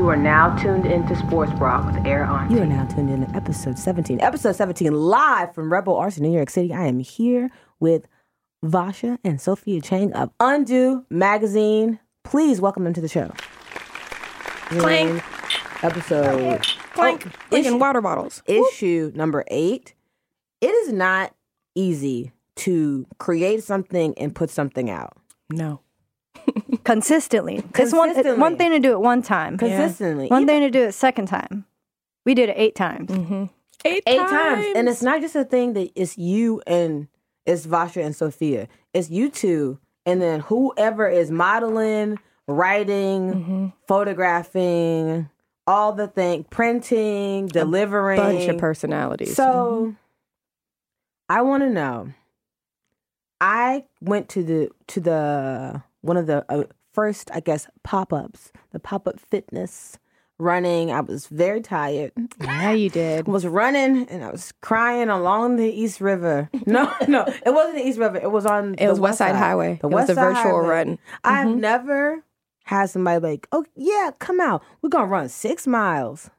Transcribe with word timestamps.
You 0.00 0.08
are 0.08 0.16
now 0.16 0.56
tuned 0.56 0.86
into 0.86 1.14
Sports 1.14 1.52
Bra 1.52 1.84
with 1.84 2.06
Air 2.06 2.24
On. 2.24 2.50
You 2.50 2.62
are 2.62 2.66
now 2.66 2.86
tuned 2.86 3.10
in 3.10 3.20
to 3.26 3.36
episode 3.36 3.78
17. 3.78 4.18
Episode 4.22 4.56
17 4.56 4.94
live 4.94 5.54
from 5.54 5.70
Rebel 5.70 5.94
Arts 5.94 6.16
in 6.16 6.22
New 6.22 6.32
York 6.34 6.48
City. 6.48 6.72
I 6.72 6.86
am 6.86 7.00
here 7.00 7.50
with 7.80 8.06
Vasha 8.64 9.18
and 9.24 9.38
Sophia 9.38 9.82
Chang 9.82 10.10
of 10.14 10.30
Undo 10.40 11.04
Magazine. 11.10 12.00
Please 12.24 12.62
welcome 12.62 12.84
them 12.84 12.94
to 12.94 13.02
the 13.02 13.08
show. 13.08 13.30
Clank. 14.70 15.22
Episode 15.84 16.62
Clank. 16.94 17.26
Oh, 17.26 17.30
Clinking 17.50 17.72
issue- 17.72 17.76
water 17.76 18.00
bottles. 18.00 18.42
issue 18.46 19.12
number 19.14 19.44
eight. 19.48 19.92
It 20.62 20.70
is 20.70 20.94
not 20.94 21.34
easy 21.74 22.32
to 22.56 23.06
create 23.18 23.62
something 23.64 24.16
and 24.16 24.34
put 24.34 24.48
something 24.48 24.88
out 24.88 25.18
No. 25.52 25.80
consistently. 26.84 27.62
It's 27.78 27.92
one 27.92 28.10
it's 28.16 28.38
one 28.38 28.56
thing 28.56 28.70
to 28.70 28.78
do 28.78 28.92
it 28.92 29.00
one 29.00 29.22
time. 29.22 29.58
consistently. 29.58 30.28
One 30.28 30.42
Even 30.42 30.54
thing 30.54 30.60
to 30.62 30.70
do 30.70 30.84
it 30.86 30.92
second 30.92 31.26
time. 31.26 31.64
We 32.24 32.34
did 32.34 32.48
it 32.50 32.54
eight 32.56 32.74
times. 32.74 33.10
Mm-hmm. 33.10 33.44
Eight, 33.86 34.02
eight 34.06 34.18
times. 34.18 34.66
And 34.76 34.88
it's 34.88 35.02
not 35.02 35.20
just 35.22 35.34
a 35.36 35.44
thing 35.44 35.72
that 35.72 35.90
it's 35.94 36.18
you 36.18 36.60
and 36.66 37.08
it's 37.46 37.66
Vasha 37.66 38.04
and 38.04 38.14
Sophia. 38.14 38.68
It's 38.92 39.08
you 39.10 39.30
two, 39.30 39.78
and 40.04 40.20
then 40.20 40.40
whoever 40.40 41.08
is 41.08 41.30
modeling, 41.30 42.18
writing, 42.46 43.32
Mm-hmm. 43.32 43.66
photographing, 43.88 45.30
all 45.66 45.92
the 45.92 46.08
thing, 46.08 46.44
printing, 46.44 47.46
delivering, 47.46 48.18
bunch 48.18 48.48
of 48.48 48.58
personalities. 48.58 49.34
So, 49.34 49.94
I 51.28 51.42
want 51.42 51.62
to 51.62 51.70
know. 51.70 52.12
I 53.40 53.84
went 54.02 54.28
to 54.30 54.42
the 54.42 54.70
to 54.88 55.00
the 55.00 55.82
one 56.02 56.16
of 56.16 56.26
the 56.26 56.44
uh, 56.48 56.64
first, 56.92 57.30
I 57.32 57.40
guess, 57.40 57.66
pop 57.82 58.12
ups, 58.12 58.52
the 58.72 58.78
pop 58.78 59.06
up 59.06 59.18
fitness 59.20 59.98
running. 60.38 60.90
I 60.90 61.00
was 61.00 61.26
very 61.26 61.60
tired. 61.60 62.12
yeah, 62.40 62.72
you 62.72 62.88
did. 62.88 63.26
was 63.28 63.46
running 63.46 64.06
and 64.08 64.24
I 64.24 64.30
was 64.30 64.52
crying 64.62 65.08
along 65.10 65.56
the 65.56 65.70
East 65.70 66.00
River. 66.00 66.48
No, 66.66 66.92
no, 67.08 67.24
it 67.26 67.52
wasn't 67.52 67.76
the 67.76 67.86
East 67.86 67.98
River. 67.98 68.16
It 68.18 68.30
was 68.30 68.46
on. 68.46 68.74
It 68.78 68.88
was 68.88 68.98
West 69.00 69.18
Side 69.18 69.34
Highway. 69.36 69.78
The 69.82 69.88
It 69.88 69.92
was 69.92 70.08
a 70.10 70.14
virtual 70.14 70.34
Highway. 70.62 70.66
run. 70.68 70.98
I've 71.24 71.48
Mhm. 71.48 71.58
never 71.58 72.24
had 72.64 72.88
somebody 72.90 73.20
like, 73.20 73.48
oh 73.52 73.64
yeah, 73.74 74.10
come 74.18 74.40
out. 74.40 74.62
We're 74.80 74.88
gonna 74.90 75.06
run 75.06 75.28
six 75.28 75.66
miles. 75.66 76.30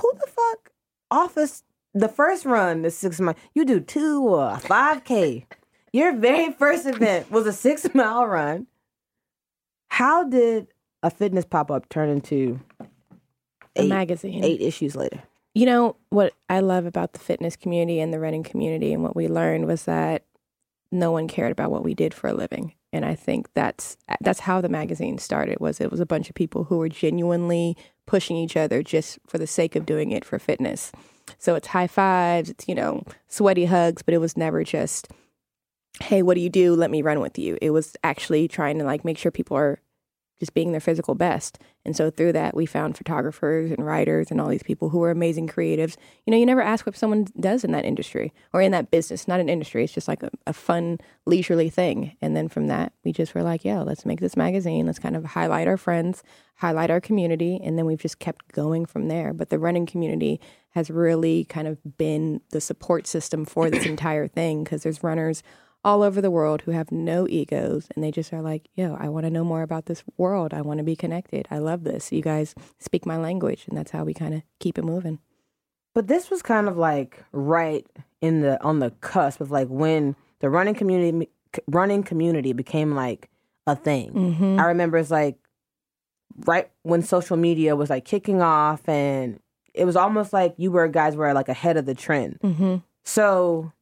Who 0.00 0.12
the 0.20 0.26
fuck 0.26 0.70
offers 1.10 1.62
the 1.94 2.08
first 2.08 2.44
run? 2.44 2.82
The 2.82 2.90
six 2.90 3.18
mile. 3.20 3.34
You 3.54 3.64
do 3.64 3.80
two 3.80 4.22
or 4.28 4.58
five 4.58 5.04
k. 5.04 5.46
Your 5.92 6.12
very 6.14 6.52
first 6.52 6.86
event 6.86 7.30
was 7.30 7.46
a 7.46 7.52
six 7.52 7.86
mile 7.94 8.26
run. 8.26 8.66
How 9.94 10.24
did 10.24 10.66
a 11.04 11.10
fitness 11.10 11.44
pop 11.44 11.70
up 11.70 11.88
turn 11.88 12.08
into 12.08 12.58
A 13.76 13.86
magazine. 13.86 14.42
eight 14.42 14.60
issues 14.60 14.96
later? 14.96 15.22
You 15.54 15.66
know 15.66 15.94
what 16.10 16.32
I 16.50 16.58
love 16.58 16.84
about 16.84 17.12
the 17.12 17.20
fitness 17.20 17.54
community 17.54 18.00
and 18.00 18.12
the 18.12 18.18
running 18.18 18.42
community, 18.42 18.92
and 18.92 19.04
what 19.04 19.14
we 19.14 19.28
learned 19.28 19.66
was 19.66 19.84
that 19.84 20.24
no 20.90 21.12
one 21.12 21.28
cared 21.28 21.52
about 21.52 21.70
what 21.70 21.84
we 21.84 21.94
did 21.94 22.12
for 22.12 22.26
a 22.26 22.34
living, 22.34 22.74
and 22.92 23.04
I 23.04 23.14
think 23.14 23.54
that's 23.54 23.96
that's 24.20 24.40
how 24.40 24.60
the 24.60 24.68
magazine 24.68 25.18
started. 25.18 25.60
Was 25.60 25.80
it 25.80 25.92
was 25.92 26.00
a 26.00 26.06
bunch 26.06 26.28
of 26.28 26.34
people 26.34 26.64
who 26.64 26.78
were 26.78 26.88
genuinely 26.88 27.76
pushing 28.04 28.36
each 28.36 28.56
other 28.56 28.82
just 28.82 29.20
for 29.28 29.38
the 29.38 29.46
sake 29.46 29.76
of 29.76 29.86
doing 29.86 30.10
it 30.10 30.24
for 30.24 30.40
fitness. 30.40 30.90
So 31.38 31.54
it's 31.54 31.68
high 31.68 31.86
fives, 31.86 32.50
it's 32.50 32.66
you 32.66 32.74
know 32.74 33.04
sweaty 33.28 33.66
hugs, 33.66 34.02
but 34.02 34.12
it 34.12 34.18
was 34.18 34.36
never 34.36 34.64
just, 34.64 35.06
hey, 36.02 36.20
what 36.20 36.34
do 36.34 36.40
you 36.40 36.50
do? 36.50 36.74
Let 36.74 36.90
me 36.90 37.00
run 37.00 37.20
with 37.20 37.38
you. 37.38 37.58
It 37.62 37.70
was 37.70 37.96
actually 38.02 38.48
trying 38.48 38.80
to 38.80 38.84
like 38.84 39.04
make 39.04 39.18
sure 39.18 39.30
people 39.30 39.56
are 39.56 39.78
just 40.40 40.54
being 40.54 40.72
their 40.72 40.80
physical 40.80 41.14
best. 41.14 41.58
And 41.84 41.96
so 41.96 42.10
through 42.10 42.32
that, 42.32 42.56
we 42.56 42.66
found 42.66 42.96
photographers 42.96 43.70
and 43.70 43.86
writers 43.86 44.30
and 44.30 44.40
all 44.40 44.48
these 44.48 44.62
people 44.62 44.88
who 44.88 45.02
are 45.02 45.10
amazing 45.10 45.48
creatives. 45.48 45.96
You 46.26 46.30
know, 46.30 46.36
you 46.36 46.46
never 46.46 46.62
ask 46.62 46.86
what 46.86 46.96
someone 46.96 47.26
does 47.38 47.62
in 47.62 47.72
that 47.72 47.84
industry 47.84 48.32
or 48.52 48.60
in 48.60 48.72
that 48.72 48.90
business, 48.90 49.28
not 49.28 49.40
an 49.40 49.48
industry. 49.48 49.84
It's 49.84 49.92
just 49.92 50.08
like 50.08 50.22
a, 50.22 50.30
a 50.46 50.52
fun, 50.52 50.98
leisurely 51.26 51.70
thing. 51.70 52.16
And 52.20 52.34
then 52.34 52.48
from 52.48 52.66
that, 52.68 52.92
we 53.04 53.12
just 53.12 53.34
were 53.34 53.42
like, 53.42 53.64
yeah, 53.64 53.82
let's 53.82 54.06
make 54.06 54.20
this 54.20 54.36
magazine. 54.36 54.86
Let's 54.86 54.98
kind 54.98 55.16
of 55.16 55.24
highlight 55.24 55.68
our 55.68 55.76
friends, 55.76 56.22
highlight 56.56 56.90
our 56.90 57.00
community. 57.00 57.60
And 57.62 57.78
then 57.78 57.86
we've 57.86 58.00
just 58.00 58.18
kept 58.18 58.52
going 58.52 58.86
from 58.86 59.08
there. 59.08 59.32
But 59.32 59.50
the 59.50 59.58
running 59.58 59.86
community 59.86 60.40
has 60.70 60.90
really 60.90 61.44
kind 61.44 61.68
of 61.68 61.78
been 61.96 62.40
the 62.50 62.60
support 62.60 63.06
system 63.06 63.44
for 63.44 63.70
this 63.70 63.86
entire 63.86 64.26
thing 64.26 64.64
because 64.64 64.82
there's 64.82 65.04
runners 65.04 65.42
all 65.84 66.02
over 66.02 66.20
the 66.20 66.30
world 66.30 66.62
who 66.62 66.70
have 66.70 66.90
no 66.90 67.28
egos 67.28 67.88
and 67.94 68.02
they 68.02 68.10
just 68.10 68.32
are 68.32 68.40
like, 68.40 68.68
yo, 68.74 68.96
I 68.98 69.08
want 69.08 69.26
to 69.26 69.30
know 69.30 69.44
more 69.44 69.62
about 69.62 69.86
this 69.86 70.02
world. 70.16 70.54
I 70.54 70.62
want 70.62 70.78
to 70.78 70.84
be 70.84 70.96
connected. 70.96 71.46
I 71.50 71.58
love 71.58 71.84
this. 71.84 72.10
You 72.10 72.22
guys 72.22 72.54
speak 72.78 73.04
my 73.04 73.18
language. 73.18 73.66
And 73.68 73.76
that's 73.76 73.90
how 73.90 74.04
we 74.04 74.14
kind 74.14 74.34
of 74.34 74.42
keep 74.60 74.78
it 74.78 74.84
moving. 74.84 75.18
But 75.94 76.08
this 76.08 76.30
was 76.30 76.42
kind 76.42 76.68
of 76.68 76.76
like 76.76 77.22
right 77.32 77.86
in 78.20 78.40
the 78.40 78.60
on 78.62 78.80
the 78.80 78.90
cusp 78.90 79.40
of 79.40 79.50
like 79.50 79.68
when 79.68 80.16
the 80.40 80.50
running 80.50 80.74
community 80.74 81.28
running 81.68 82.02
community 82.02 82.52
became 82.52 82.94
like 82.94 83.30
a 83.66 83.76
thing. 83.76 84.10
Mm-hmm. 84.12 84.58
I 84.58 84.64
remember 84.64 84.98
it's 84.98 85.10
like 85.10 85.36
right 86.46 86.70
when 86.82 87.02
social 87.02 87.36
media 87.36 87.76
was 87.76 87.90
like 87.90 88.04
kicking 88.04 88.42
off 88.42 88.88
and 88.88 89.38
it 89.72 89.84
was 89.84 89.96
almost 89.96 90.32
like 90.32 90.54
you 90.56 90.72
were 90.72 90.88
guys 90.88 91.14
were 91.14 91.32
like 91.32 91.48
ahead 91.48 91.76
of 91.76 91.86
the 91.86 91.94
trend. 91.94 92.38
Mm-hmm. 92.42 92.76
So 93.04 93.72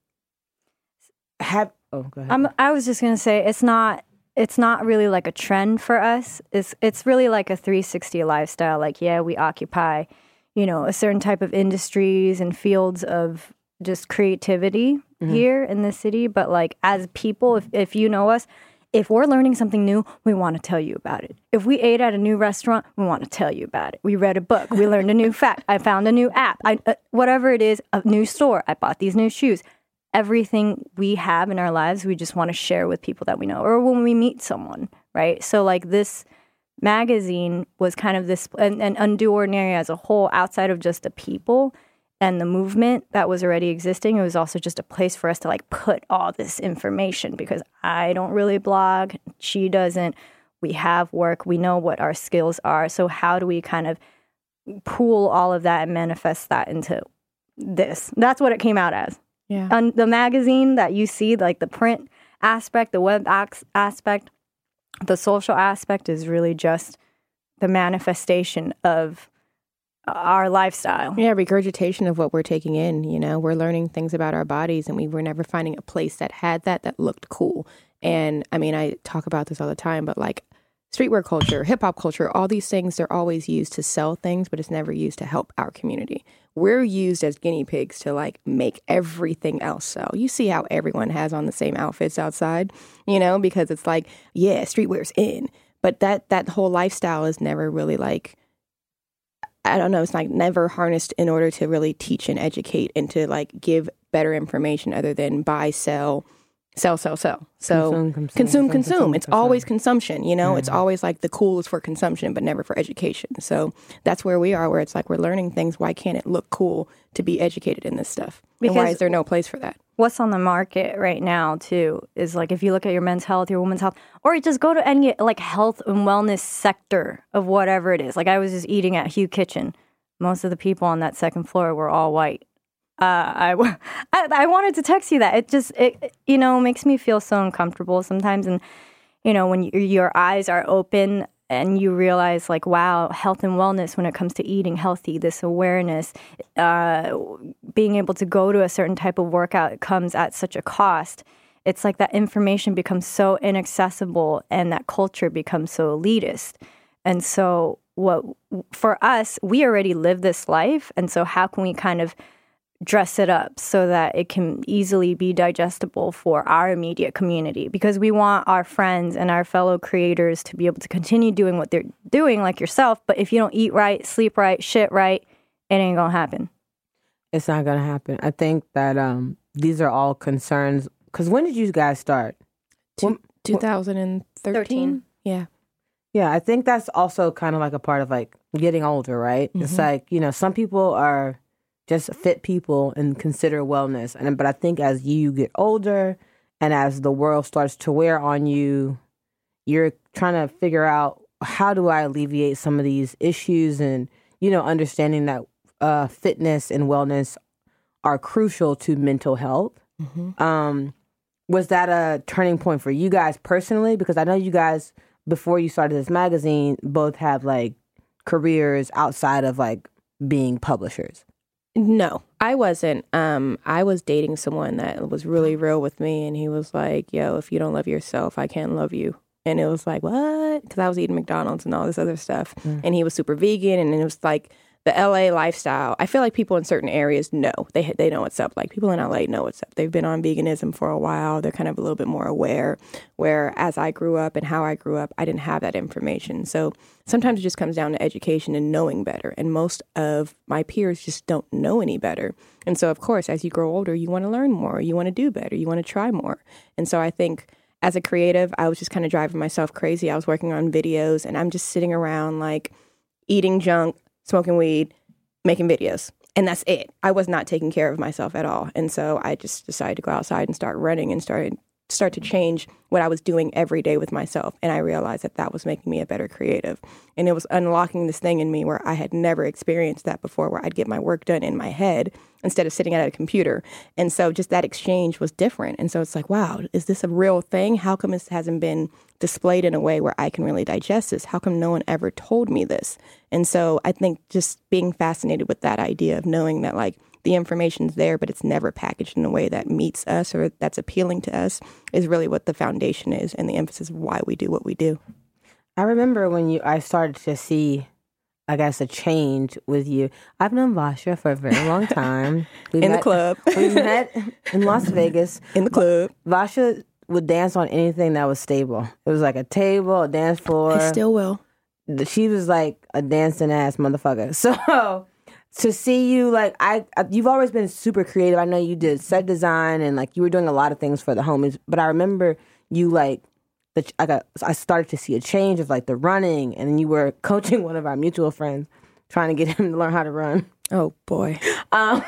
have 1.40 1.72
oh 1.92 2.02
go 2.04 2.20
ahead. 2.20 2.32
I'm, 2.32 2.48
I 2.58 2.72
was 2.72 2.84
just 2.84 3.00
gonna 3.00 3.16
say 3.16 3.44
it's 3.44 3.62
not 3.62 4.04
it's 4.36 4.56
not 4.56 4.84
really 4.84 5.08
like 5.08 5.26
a 5.26 5.32
trend 5.32 5.80
for 5.80 6.00
us. 6.00 6.40
It's 6.52 6.74
it's 6.80 7.04
really 7.06 7.28
like 7.28 7.50
a 7.50 7.56
360 7.56 8.24
lifestyle. 8.24 8.78
Like 8.78 9.00
yeah, 9.00 9.20
we 9.20 9.36
occupy, 9.36 10.04
you 10.54 10.66
know, 10.66 10.84
a 10.84 10.92
certain 10.92 11.20
type 11.20 11.42
of 11.42 11.52
industries 11.52 12.40
and 12.40 12.56
fields 12.56 13.04
of 13.04 13.52
just 13.82 14.08
creativity 14.08 14.98
here 15.20 15.62
in 15.62 15.82
the 15.82 15.92
city. 15.92 16.26
But 16.26 16.50
like 16.50 16.76
as 16.82 17.08
people, 17.14 17.56
if 17.56 17.68
if 17.72 17.94
you 17.94 18.08
know 18.08 18.30
us. 18.30 18.46
If 18.92 19.08
we're 19.08 19.24
learning 19.24 19.54
something 19.54 19.86
new, 19.86 20.04
we 20.22 20.34
want 20.34 20.54
to 20.56 20.60
tell 20.60 20.78
you 20.78 20.94
about 20.96 21.24
it. 21.24 21.34
If 21.50 21.64
we 21.64 21.80
ate 21.80 22.02
at 22.02 22.12
a 22.12 22.18
new 22.18 22.36
restaurant, 22.36 22.84
we 22.96 23.06
want 23.06 23.24
to 23.24 23.30
tell 23.30 23.50
you 23.50 23.64
about 23.64 23.94
it. 23.94 24.00
We 24.02 24.16
read 24.16 24.36
a 24.36 24.42
book, 24.42 24.70
we 24.70 24.86
learned 24.86 25.10
a 25.10 25.14
new 25.14 25.32
fact, 25.32 25.64
I 25.66 25.78
found 25.78 26.06
a 26.06 26.12
new 26.12 26.30
app, 26.32 26.58
I, 26.62 26.78
uh, 26.84 26.96
whatever 27.10 27.50
it 27.54 27.62
is, 27.62 27.80
a 27.94 28.06
new 28.06 28.26
store, 28.26 28.62
I 28.68 28.74
bought 28.74 28.98
these 28.98 29.16
new 29.16 29.30
shoes 29.30 29.62
everything 30.14 30.84
we 30.96 31.14
have 31.14 31.50
in 31.50 31.58
our 31.58 31.70
lives 31.70 32.04
we 32.04 32.14
just 32.14 32.36
want 32.36 32.48
to 32.48 32.52
share 32.52 32.86
with 32.86 33.02
people 33.02 33.24
that 33.24 33.38
we 33.38 33.46
know 33.46 33.62
or 33.62 33.80
when 33.80 34.02
we 34.02 34.14
meet 34.14 34.42
someone 34.42 34.88
right? 35.14 35.42
So 35.42 35.62
like 35.62 35.90
this 35.90 36.24
magazine 36.80 37.66
was 37.78 37.94
kind 37.94 38.16
of 38.16 38.26
this 38.26 38.48
and, 38.58 38.82
and 38.82 38.96
undo 38.98 39.32
ordinary 39.32 39.74
as 39.74 39.88
a 39.88 39.96
whole 39.96 40.28
outside 40.32 40.70
of 40.70 40.80
just 40.80 41.02
the 41.02 41.10
people 41.10 41.74
and 42.20 42.40
the 42.40 42.46
movement 42.46 43.04
that 43.12 43.28
was 43.28 43.42
already 43.42 43.68
existing. 43.68 44.16
It 44.16 44.22
was 44.22 44.36
also 44.36 44.58
just 44.58 44.78
a 44.78 44.84
place 44.84 45.16
for 45.16 45.28
us 45.28 45.38
to 45.40 45.48
like 45.48 45.68
put 45.70 46.04
all 46.08 46.32
this 46.32 46.60
information 46.60 47.34
because 47.36 47.62
i 47.82 48.12
don't 48.12 48.30
really 48.30 48.58
blog 48.58 49.14
she 49.38 49.68
doesn't. 49.68 50.14
We 50.60 50.72
have 50.72 51.12
work 51.12 51.44
we 51.46 51.58
know 51.58 51.78
what 51.78 52.00
our 52.00 52.14
skills 52.14 52.60
are. 52.64 52.88
So 52.88 53.08
how 53.08 53.38
do 53.38 53.46
we 53.46 53.60
kind 53.60 53.86
of 53.86 53.98
pool 54.84 55.28
all 55.28 55.52
of 55.52 55.64
that 55.64 55.82
and 55.82 55.94
manifest 55.94 56.48
that 56.48 56.68
into 56.68 57.02
this? 57.56 58.12
That's 58.16 58.40
what 58.40 58.52
it 58.52 58.60
came 58.60 58.78
out 58.78 58.94
as 58.94 59.18
Yeah. 59.52 59.68
on 59.70 59.92
the 59.92 60.06
magazine 60.06 60.76
that 60.76 60.94
you 60.94 61.06
see, 61.06 61.36
like 61.36 61.58
the 61.58 61.66
print 61.66 62.08
aspect, 62.40 62.92
the 62.92 63.00
web 63.00 63.26
aspect, 63.74 64.30
the 65.06 65.16
social 65.16 65.54
aspect 65.54 66.08
is 66.08 66.26
really 66.26 66.54
just 66.54 66.96
the 67.58 67.68
manifestation 67.68 68.72
of 68.82 69.28
our 70.06 70.48
lifestyle. 70.48 71.14
Yeah, 71.16 71.32
regurgitation 71.32 72.06
of 72.06 72.18
what 72.18 72.32
we're 72.32 72.42
taking 72.42 72.74
in. 72.74 73.04
You 73.04 73.20
know, 73.20 73.38
we're 73.38 73.54
learning 73.54 73.90
things 73.90 74.14
about 74.14 74.34
our 74.34 74.44
bodies, 74.44 74.88
and 74.88 74.96
we 74.96 75.06
were 75.06 75.22
never 75.22 75.44
finding 75.44 75.76
a 75.78 75.82
place 75.82 76.16
that 76.16 76.32
had 76.32 76.62
that 76.62 76.82
that 76.82 76.98
looked 76.98 77.28
cool. 77.28 77.66
And 78.02 78.44
I 78.52 78.58
mean, 78.58 78.74
I 78.74 78.94
talk 79.04 79.26
about 79.26 79.46
this 79.46 79.60
all 79.60 79.68
the 79.68 79.76
time, 79.76 80.04
but 80.04 80.18
like 80.18 80.44
streetwear 80.92 81.24
culture, 81.24 81.64
hip 81.64 81.80
hop 81.80 81.96
culture, 81.96 82.34
all 82.36 82.46
these 82.46 82.68
things, 82.68 82.96
they're 82.96 83.12
always 83.12 83.48
used 83.48 83.72
to 83.74 83.82
sell 83.82 84.16
things, 84.16 84.48
but 84.48 84.60
it's 84.60 84.70
never 84.70 84.92
used 84.92 85.18
to 85.18 85.24
help 85.24 85.52
our 85.56 85.70
community. 85.70 86.24
We're 86.54 86.82
used 86.84 87.24
as 87.24 87.38
guinea 87.38 87.64
pigs 87.64 87.98
to 88.00 88.12
like 88.12 88.40
make 88.44 88.82
everything 88.88 89.62
else 89.62 89.86
sell. 89.86 90.10
You 90.12 90.28
see 90.28 90.48
how 90.48 90.66
everyone 90.70 91.08
has 91.10 91.32
on 91.32 91.46
the 91.46 91.52
same 91.52 91.76
outfits 91.76 92.18
outside, 92.18 92.72
you 93.06 93.18
know, 93.18 93.38
because 93.38 93.70
it's 93.70 93.86
like, 93.86 94.06
yeah, 94.34 94.62
streetwear's 94.64 95.12
in. 95.16 95.48
But 95.80 96.00
that 96.00 96.28
that 96.28 96.50
whole 96.50 96.70
lifestyle 96.70 97.24
is 97.24 97.40
never 97.40 97.70
really 97.70 97.96
like 97.96 98.36
I 99.64 99.78
don't 99.78 99.92
know, 99.92 100.02
it's 100.02 100.14
like 100.14 100.28
never 100.28 100.68
harnessed 100.68 101.12
in 101.16 101.28
order 101.28 101.50
to 101.52 101.68
really 101.68 101.94
teach 101.94 102.28
and 102.28 102.38
educate 102.38 102.92
and 102.94 103.08
to 103.10 103.26
like 103.28 103.52
give 103.60 103.88
better 104.10 104.34
information 104.34 104.92
other 104.92 105.14
than 105.14 105.42
buy, 105.42 105.70
sell, 105.70 106.26
sell, 106.76 106.96
sell, 106.96 107.16
sell. 107.16 107.46
So 107.58 107.90
Consume, 107.90 108.12
consume, 108.12 108.28
consume, 108.36 108.68
consume. 108.70 108.70
consume, 108.70 109.14
It's 109.14 109.26
always 109.30 109.64
consumption, 109.64 110.24
you 110.24 110.34
know? 110.34 110.56
It's 110.56 110.68
always 110.68 111.02
like 111.02 111.20
the 111.20 111.28
cool 111.28 111.58
is 111.58 111.66
for 111.66 111.80
consumption, 111.80 112.32
but 112.34 112.42
never 112.42 112.62
for 112.64 112.78
education. 112.78 113.30
So 113.40 113.72
that's 114.04 114.24
where 114.24 114.40
we 114.40 114.54
are, 114.54 114.68
where 114.70 114.80
it's 114.80 114.94
like 114.94 115.08
we're 115.10 115.16
learning 115.16 115.52
things. 115.52 115.78
Why 115.78 115.92
can't 115.92 116.16
it 116.16 116.26
look 116.26 116.48
cool 116.50 116.88
to 117.14 117.22
be 117.22 117.40
educated 117.40 117.84
in 117.84 117.96
this 117.96 118.08
stuff? 118.08 118.40
and 118.60 118.70
why 118.70 118.82
Because- 118.84 118.92
is 118.94 118.98
there 119.00 119.08
no 119.10 119.24
place 119.24 119.46
for 119.48 119.58
that? 119.58 119.76
what's 119.96 120.18
on 120.18 120.30
the 120.30 120.38
market 120.38 120.98
right 120.98 121.22
now 121.22 121.54
too 121.56 122.00
is 122.16 122.34
like 122.34 122.50
if 122.50 122.62
you 122.62 122.72
look 122.72 122.86
at 122.86 122.92
your 122.92 123.02
men's 123.02 123.24
health, 123.24 123.50
your 123.50 123.60
women's 123.60 123.80
health, 123.82 123.94
or 124.24 124.36
just 124.40 124.58
go 124.58 124.72
to 124.74 124.88
any 124.88 125.14
like 125.20 125.38
health 125.38 125.80
and 125.86 125.98
wellness 126.06 126.40
sector 126.40 127.22
of 127.34 127.46
whatever 127.46 127.92
it 127.92 128.00
is. 128.00 128.16
Like 128.16 128.26
I 128.26 128.38
was 128.38 128.50
just 128.52 128.66
eating 128.68 128.96
at 128.96 129.14
Hu 129.14 129.28
Kitchen. 129.28 129.76
Most 130.18 130.42
of 130.44 130.50
the 130.50 130.56
people 130.56 130.88
on 130.88 131.00
that 131.00 131.14
second 131.16 131.44
floor 131.44 131.74
were 131.74 131.88
all 131.90 132.12
white. 132.12 132.44
Uh, 133.02 133.32
I, 133.34 133.76
I 134.12 134.28
I 134.30 134.46
wanted 134.46 134.76
to 134.76 134.82
text 134.82 135.10
you 135.10 135.18
that. 135.18 135.34
It 135.34 135.48
just 135.48 135.72
it 135.76 136.14
you 136.26 136.38
know 136.38 136.60
makes 136.60 136.86
me 136.86 136.96
feel 136.96 137.20
so 137.20 137.42
uncomfortable 137.42 138.02
sometimes, 138.02 138.46
and 138.46 138.60
you 139.24 139.34
know 139.34 139.48
when 139.48 139.64
your 139.64 139.82
your 139.82 140.12
eyes 140.16 140.48
are 140.48 140.64
open 140.68 141.26
and 141.50 141.80
you 141.80 141.92
realize 141.92 142.48
like 142.48 142.64
wow 142.64 143.10
health 143.10 143.42
and 143.44 143.54
wellness 143.54 143.96
when 143.96 144.06
it 144.06 144.14
comes 144.14 144.32
to 144.34 144.46
eating 144.46 144.76
healthy 144.76 145.18
this 145.18 145.42
awareness 145.42 146.14
uh, 146.56 147.14
being 147.74 147.96
able 147.96 148.14
to 148.14 148.24
go 148.24 148.52
to 148.52 148.62
a 148.62 148.68
certain 148.68 148.96
type 148.96 149.18
of 149.18 149.26
workout 149.26 149.80
comes 149.80 150.14
at 150.14 150.32
such 150.34 150.56
a 150.56 150.62
cost. 150.62 151.24
It's 151.64 151.84
like 151.84 151.98
that 151.98 152.14
information 152.14 152.74
becomes 152.74 153.06
so 153.06 153.36
inaccessible 153.38 154.42
and 154.50 154.72
that 154.72 154.86
culture 154.86 155.30
becomes 155.30 155.70
so 155.72 155.98
elitist. 155.98 156.54
And 157.04 157.22
so 157.22 157.78
what 157.96 158.24
for 158.72 159.02
us 159.04 159.38
we 159.42 159.64
already 159.64 159.94
live 159.94 160.22
this 160.22 160.48
life. 160.48 160.92
And 160.96 161.10
so 161.10 161.24
how 161.24 161.48
can 161.48 161.62
we 161.64 161.74
kind 161.74 162.00
of 162.00 162.14
dress 162.84 163.18
it 163.18 163.28
up 163.30 163.58
so 163.60 163.86
that 163.86 164.14
it 164.14 164.28
can 164.28 164.62
easily 164.66 165.14
be 165.14 165.32
digestible 165.32 166.12
for 166.12 166.46
our 166.48 166.70
immediate 166.70 167.14
community 167.14 167.68
because 167.68 167.98
we 167.98 168.10
want 168.10 168.46
our 168.48 168.64
friends 168.64 169.16
and 169.16 169.30
our 169.30 169.44
fellow 169.44 169.78
creators 169.78 170.42
to 170.42 170.56
be 170.56 170.66
able 170.66 170.80
to 170.80 170.88
continue 170.88 171.30
doing 171.30 171.58
what 171.58 171.70
they're 171.70 171.84
doing 172.10 172.42
like 172.42 172.60
yourself 172.60 173.00
but 173.06 173.16
if 173.18 173.32
you 173.32 173.38
don't 173.38 173.54
eat 173.54 173.72
right 173.72 174.04
sleep 174.06 174.36
right 174.36 174.62
shit 174.64 174.90
right 174.92 175.24
it 175.70 175.74
ain't 175.76 175.96
gonna 175.96 176.10
happen 176.10 176.48
It's 177.32 177.48
not 177.48 177.64
gonna 177.64 177.84
happen. 177.84 178.18
I 178.22 178.30
think 178.30 178.64
that 178.74 178.98
um 178.98 179.36
these 179.54 179.80
are 179.80 179.88
all 179.90 180.14
concerns. 180.14 180.88
Because 181.06 181.28
when 181.28 181.44
did 181.44 181.54
you 181.56 181.70
guys 181.72 181.98
start? 181.98 182.36
When- 183.00 183.18
2013. 183.44 184.24
13. 184.42 185.02
Yeah. 185.24 185.46
Yeah, 186.14 186.30
I 186.30 186.38
think 186.40 186.64
that's 186.66 186.88
also 186.90 187.30
kind 187.30 187.54
of 187.54 187.60
like 187.60 187.72
a 187.72 187.78
part 187.78 188.02
of 188.02 188.10
like 188.10 188.34
getting 188.56 188.84
older, 188.84 189.18
right? 189.18 189.50
It's 189.54 189.74
Mhm. 189.74 189.78
like 189.78 190.06
you 190.10 190.20
know 190.20 190.30
some 190.30 190.52
people 190.52 190.92
are 190.94 191.38
just 191.86 192.14
fit 192.14 192.42
people 192.42 192.92
and 192.96 193.18
consider 193.18 193.62
wellness, 193.62 194.14
and 194.14 194.36
but 194.36 194.46
I 194.46 194.52
think 194.52 194.80
as 194.80 195.04
you 195.04 195.32
get 195.32 195.50
older 195.54 196.16
and 196.60 196.72
as 196.72 197.00
the 197.00 197.10
world 197.10 197.44
starts 197.46 197.76
to 197.76 197.92
wear 197.92 198.18
on 198.18 198.46
you, 198.46 198.98
you're 199.66 199.92
trying 200.14 200.34
to 200.34 200.54
figure 200.54 200.84
out 200.84 201.20
how 201.42 201.74
do 201.74 201.88
I 201.88 202.02
alleviate 202.02 202.56
some 202.58 202.78
of 202.78 202.84
these 202.84 203.16
issues, 203.20 203.80
and 203.80 204.08
you 204.40 204.50
know 204.50 204.62
understanding 204.62 205.26
that 205.26 205.42
uh, 205.80 206.06
fitness 206.06 206.70
and 206.70 206.84
wellness 206.84 207.36
are 208.04 208.18
crucial 208.18 208.76
to 208.76 208.96
mental 208.96 209.36
health. 209.36 209.72
hmm 210.00 210.30
Um, 210.42 210.94
was 211.48 211.66
that 211.68 211.88
a 211.88 212.22
turning 212.26 212.58
point 212.58 212.80
for 212.80 212.90
you 212.90 213.10
guys 213.10 213.36
personally? 213.42 213.96
Because 213.96 214.16
I 214.16 214.24
know 214.24 214.34
you 214.34 214.50
guys 214.50 214.92
before 215.28 215.58
you 215.58 215.68
started 215.68 215.94
this 215.96 216.10
magazine 216.10 216.76
both 216.82 217.16
have 217.16 217.44
like 217.44 217.74
careers 218.24 218.90
outside 218.94 219.44
of 219.44 219.58
like 219.58 219.88
being 220.26 220.58
publishers. 220.58 221.24
No, 221.74 222.22
I 222.40 222.54
wasn't. 222.54 223.06
Um, 223.14 223.58
I 223.64 223.82
was 223.82 224.02
dating 224.02 224.36
someone 224.36 224.76
that 224.76 225.08
was 225.08 225.24
really 225.24 225.56
real 225.56 225.80
with 225.80 226.00
me, 226.00 226.26
and 226.26 226.36
he 226.36 226.48
was 226.48 226.74
like, 226.74 227.10
"Yo, 227.12 227.36
if 227.36 227.50
you 227.50 227.58
don't 227.58 227.72
love 227.72 227.86
yourself, 227.88 228.38
I 228.38 228.46
can't 228.46 228.74
love 228.76 228.92
you." 228.92 229.16
And 229.46 229.58
it 229.58 229.66
was 229.66 229.86
like, 229.86 230.02
"What?" 230.02 230.62
Because 230.62 230.78
I 230.78 230.88
was 230.88 230.98
eating 230.98 231.16
McDonald's 231.16 231.64
and 231.64 231.74
all 231.74 231.86
this 231.86 231.98
other 231.98 232.16
stuff, 232.16 232.54
Mm. 232.62 232.80
and 232.84 232.94
he 232.94 233.02
was 233.02 233.14
super 233.14 233.34
vegan, 233.34 233.78
and 233.78 233.94
it 233.94 234.04
was 234.04 234.18
like 234.22 234.50
the 234.84 234.92
LA 234.92 235.32
lifestyle. 235.32 235.94
I 236.00 236.06
feel 236.06 236.20
like 236.22 236.34
people 236.34 236.56
in 236.56 236.64
certain 236.64 236.88
areas 236.88 237.32
know 237.32 237.52
they 237.72 237.92
they 237.96 238.10
know 238.10 238.22
what's 238.22 238.40
up. 238.40 238.52
Like 238.56 238.70
people 238.70 238.90
in 238.90 238.98
LA 238.98 239.26
know 239.28 239.44
what's 239.44 239.62
up. 239.62 239.74
They've 239.76 239.90
been 239.90 240.04
on 240.04 240.22
veganism 240.22 240.74
for 240.74 240.90
a 240.90 240.98
while. 240.98 241.40
They're 241.40 241.52
kind 241.52 241.68
of 241.68 241.78
a 241.78 241.80
little 241.80 241.96
bit 241.96 242.08
more 242.08 242.26
aware. 242.26 242.78
Where 243.16 243.52
as 243.56 243.78
I 243.78 243.92
grew 243.92 244.16
up 244.16 244.34
and 244.34 244.44
how 244.44 244.64
I 244.64 244.74
grew 244.74 244.96
up, 244.96 245.12
I 245.18 245.24
didn't 245.24 245.40
have 245.40 245.60
that 245.60 245.76
information. 245.76 246.44
So 246.46 246.72
sometimes 247.06 247.38
it 247.38 247.42
just 247.42 247.56
comes 247.56 247.76
down 247.76 247.92
to 247.92 248.02
education 248.02 248.54
and 248.54 248.72
knowing 248.72 249.04
better. 249.04 249.34
And 249.38 249.52
most 249.52 249.82
of 249.94 250.34
my 250.48 250.64
peers 250.64 251.02
just 251.02 251.26
don't 251.26 251.50
know 251.52 251.80
any 251.80 251.98
better. 251.98 252.34
And 252.66 252.76
so, 252.76 252.90
of 252.90 253.00
course, 253.00 253.28
as 253.28 253.44
you 253.44 253.50
grow 253.50 253.70
older, 253.70 253.94
you 253.94 254.10
want 254.10 254.24
to 254.24 254.28
learn 254.30 254.52
more, 254.52 254.80
you 254.80 254.96
want 254.96 255.06
to 255.06 255.12
do 255.12 255.30
better, 255.30 255.54
you 255.54 255.66
want 255.66 255.78
to 255.78 255.90
try 255.90 256.10
more. 256.10 256.42
And 256.76 256.88
so, 256.88 257.00
I 257.00 257.10
think 257.10 257.46
as 257.82 257.96
a 257.96 258.00
creative, 258.00 258.54
I 258.58 258.68
was 258.68 258.78
just 258.78 258.90
kind 258.90 259.04
of 259.04 259.10
driving 259.10 259.38
myself 259.38 259.72
crazy. 259.72 260.10
I 260.10 260.16
was 260.16 260.26
working 260.26 260.52
on 260.52 260.70
videos 260.70 261.24
and 261.24 261.36
I'm 261.36 261.50
just 261.50 261.66
sitting 261.66 261.92
around 261.92 262.38
like 262.38 262.72
eating 263.26 263.58
junk, 263.58 263.96
smoking 264.24 264.56
weed, 264.56 264.94
making 265.44 265.68
videos. 265.68 266.10
And 266.34 266.48
that's 266.48 266.64
it. 266.66 266.90
I 267.02 267.10
was 267.10 267.28
not 267.28 267.46
taking 267.46 267.70
care 267.70 267.92
of 267.92 267.98
myself 267.98 268.34
at 268.34 268.46
all. 268.46 268.70
And 268.74 268.90
so 268.90 269.20
I 269.22 269.34
just 269.34 269.66
decided 269.66 269.96
to 269.96 270.02
go 270.02 270.10
outside 270.10 270.48
and 270.48 270.56
start 270.56 270.78
running 270.78 271.12
and 271.12 271.22
started 271.22 271.58
start 271.88 272.14
to 272.14 272.20
change 272.20 272.66
what 272.88 273.02
I 273.02 273.08
was 273.08 273.20
doing 273.20 273.54
every 273.54 273.82
day 273.82 273.98
with 273.98 274.12
myself. 274.12 274.54
And 274.62 274.72
I 274.72 274.78
realized 274.78 275.24
that 275.24 275.34
that 275.34 275.52
was 275.52 275.66
making 275.66 275.90
me 275.90 276.00
a 276.00 276.06
better 276.06 276.26
creative. 276.26 276.80
And 277.18 277.28
it 277.28 277.32
was 277.32 277.46
unlocking 277.50 278.06
this 278.06 278.18
thing 278.18 278.40
in 278.40 278.50
me 278.50 278.64
where 278.64 278.86
I 278.88 278.94
had 278.94 279.12
never 279.12 279.44
experienced 279.44 280.06
that 280.06 280.22
before, 280.22 280.48
where 280.48 280.64
I'd 280.64 280.74
get 280.74 280.88
my 280.88 280.98
work 280.98 281.26
done 281.26 281.42
in 281.42 281.56
my 281.56 281.68
head 281.68 282.12
instead 282.42 282.66
of 282.66 282.72
sitting 282.72 282.94
at 282.94 283.06
a 283.06 283.10
computer. 283.10 283.62
And 283.96 284.12
so 284.12 284.32
just 284.32 284.50
that 284.50 284.64
exchange 284.64 285.20
was 285.20 285.30
different. 285.30 285.76
And 285.78 285.90
so 285.90 286.00
it's 286.00 286.14
like, 286.14 286.28
wow, 286.28 286.60
is 286.72 286.86
this 286.86 287.04
a 287.04 287.08
real 287.08 287.40
thing? 287.40 287.76
How 287.76 287.96
come 287.96 288.10
this 288.10 288.28
hasn't 288.28 288.60
been 288.60 288.90
displayed 289.18 289.64
in 289.64 289.74
a 289.74 289.80
way 289.80 290.00
where 290.00 290.14
I 290.18 290.30
can 290.30 290.44
really 290.44 290.64
digest 290.64 291.10
this? 291.10 291.26
How 291.26 291.38
come 291.38 291.60
no 291.60 291.70
one 291.70 291.82
ever 291.86 292.10
told 292.10 292.50
me 292.50 292.64
this? 292.64 292.98
And 293.30 293.46
so 293.46 293.80
I 293.84 293.92
think 293.92 294.20
just 294.28 294.58
being 294.70 294.92
fascinated 294.92 295.48
with 295.48 295.60
that 295.60 295.78
idea 295.78 296.18
of 296.18 296.26
knowing 296.26 296.62
that, 296.62 296.76
like, 296.76 296.96
the 297.24 297.34
information's 297.36 297.94
there, 297.94 298.18
but 298.18 298.28
it's 298.28 298.42
never 298.42 298.72
packaged 298.72 299.16
in 299.16 299.24
a 299.24 299.30
way 299.30 299.48
that 299.48 299.70
meets 299.70 300.04
us 300.08 300.34
or 300.34 300.48
that's 300.58 300.78
appealing 300.78 301.20
to 301.22 301.36
us 301.36 301.60
is 301.92 302.08
really 302.08 302.26
what 302.26 302.46
the 302.46 302.54
foundation 302.54 303.12
is 303.12 303.32
and 303.34 303.48
the 303.48 303.54
emphasis 303.54 303.90
of 303.90 303.96
why 303.96 304.20
we 304.26 304.34
do 304.34 304.50
what 304.50 304.64
we 304.64 304.74
do. 304.74 304.98
I 305.76 305.82
remember 305.82 306.28
when 306.28 306.50
you 306.50 306.60
I 306.64 306.80
started 306.80 307.16
to 307.16 307.36
see 307.36 307.86
I 308.52 308.56
guess 308.56 308.82
a 308.82 308.86
change 308.86 309.56
with 309.66 309.88
you. 309.88 310.10
I've 310.38 310.52
known 310.52 310.74
Vasha 310.74 311.18
for 311.18 311.30
a 311.30 311.36
very 311.36 311.56
long 311.66 311.86
time. 311.86 312.46
We 312.74 312.82
In 312.82 312.92
the 312.92 312.98
club. 312.98 313.38
we 313.56 313.70
met 313.70 314.14
in 314.52 314.62
Las 314.62 314.84
Vegas. 314.98 315.40
In 315.54 315.64
the 315.64 315.70
club. 315.70 316.10
Vasha 316.26 316.84
would 317.08 317.26
dance 317.26 317.56
on 317.56 317.68
anything 317.68 318.12
that 318.12 318.26
was 318.26 318.38
stable. 318.38 318.86
It 319.06 319.10
was 319.10 319.22
like 319.22 319.36
a 319.36 319.44
table, 319.44 320.02
a 320.02 320.08
dance 320.08 320.38
floor. 320.38 320.74
I 320.74 320.90
still 320.90 321.14
will. 321.14 321.40
she 322.06 322.28
was 322.28 322.46
like 322.46 322.86
a 322.92 323.00
dancing 323.00 323.50
ass 323.50 323.78
motherfucker. 323.78 324.34
So 324.34 325.06
to 325.56 325.72
see 325.72 326.12
you 326.12 326.30
like 326.30 326.54
I, 326.60 326.84
I 326.96 327.06
you've 327.10 327.26
always 327.26 327.50
been 327.50 327.68
super 327.68 328.04
creative. 328.04 328.38
I 328.38 328.44
know 328.44 328.58
you 328.58 328.76
did 328.76 329.00
set 329.00 329.24
design 329.24 329.80
and 329.80 329.96
like 329.96 330.14
you 330.14 330.22
were 330.22 330.30
doing 330.30 330.48
a 330.48 330.52
lot 330.52 330.72
of 330.72 330.78
things 330.78 331.00
for 331.00 331.14
the 331.14 331.22
homies, 331.22 331.56
but 331.66 331.78
I 331.78 331.86
remember 331.86 332.36
you 332.70 332.90
like 332.90 333.22
I 333.98 334.06
got 334.06 334.26
I 334.42 334.52
started 334.52 334.88
to 334.90 334.96
see 334.96 335.14
a 335.14 335.20
change 335.20 335.60
of 335.60 335.70
like 335.70 335.86
the 335.86 335.96
running 335.96 336.56
and 336.56 336.68
then 336.68 336.78
you 336.78 336.88
were 336.88 337.12
coaching 337.22 337.62
one 337.62 337.76
of 337.76 337.86
our 337.86 337.96
mutual 337.96 338.30
friends 338.30 338.66
trying 339.08 339.34
to 339.34 339.44
get 339.44 339.56
him 339.56 339.72
to 339.72 339.78
learn 339.78 339.92
how 339.92 340.02
to 340.02 340.10
run. 340.10 340.46
Oh 340.70 340.94
boy. 341.06 341.38
Um, 341.74 342.02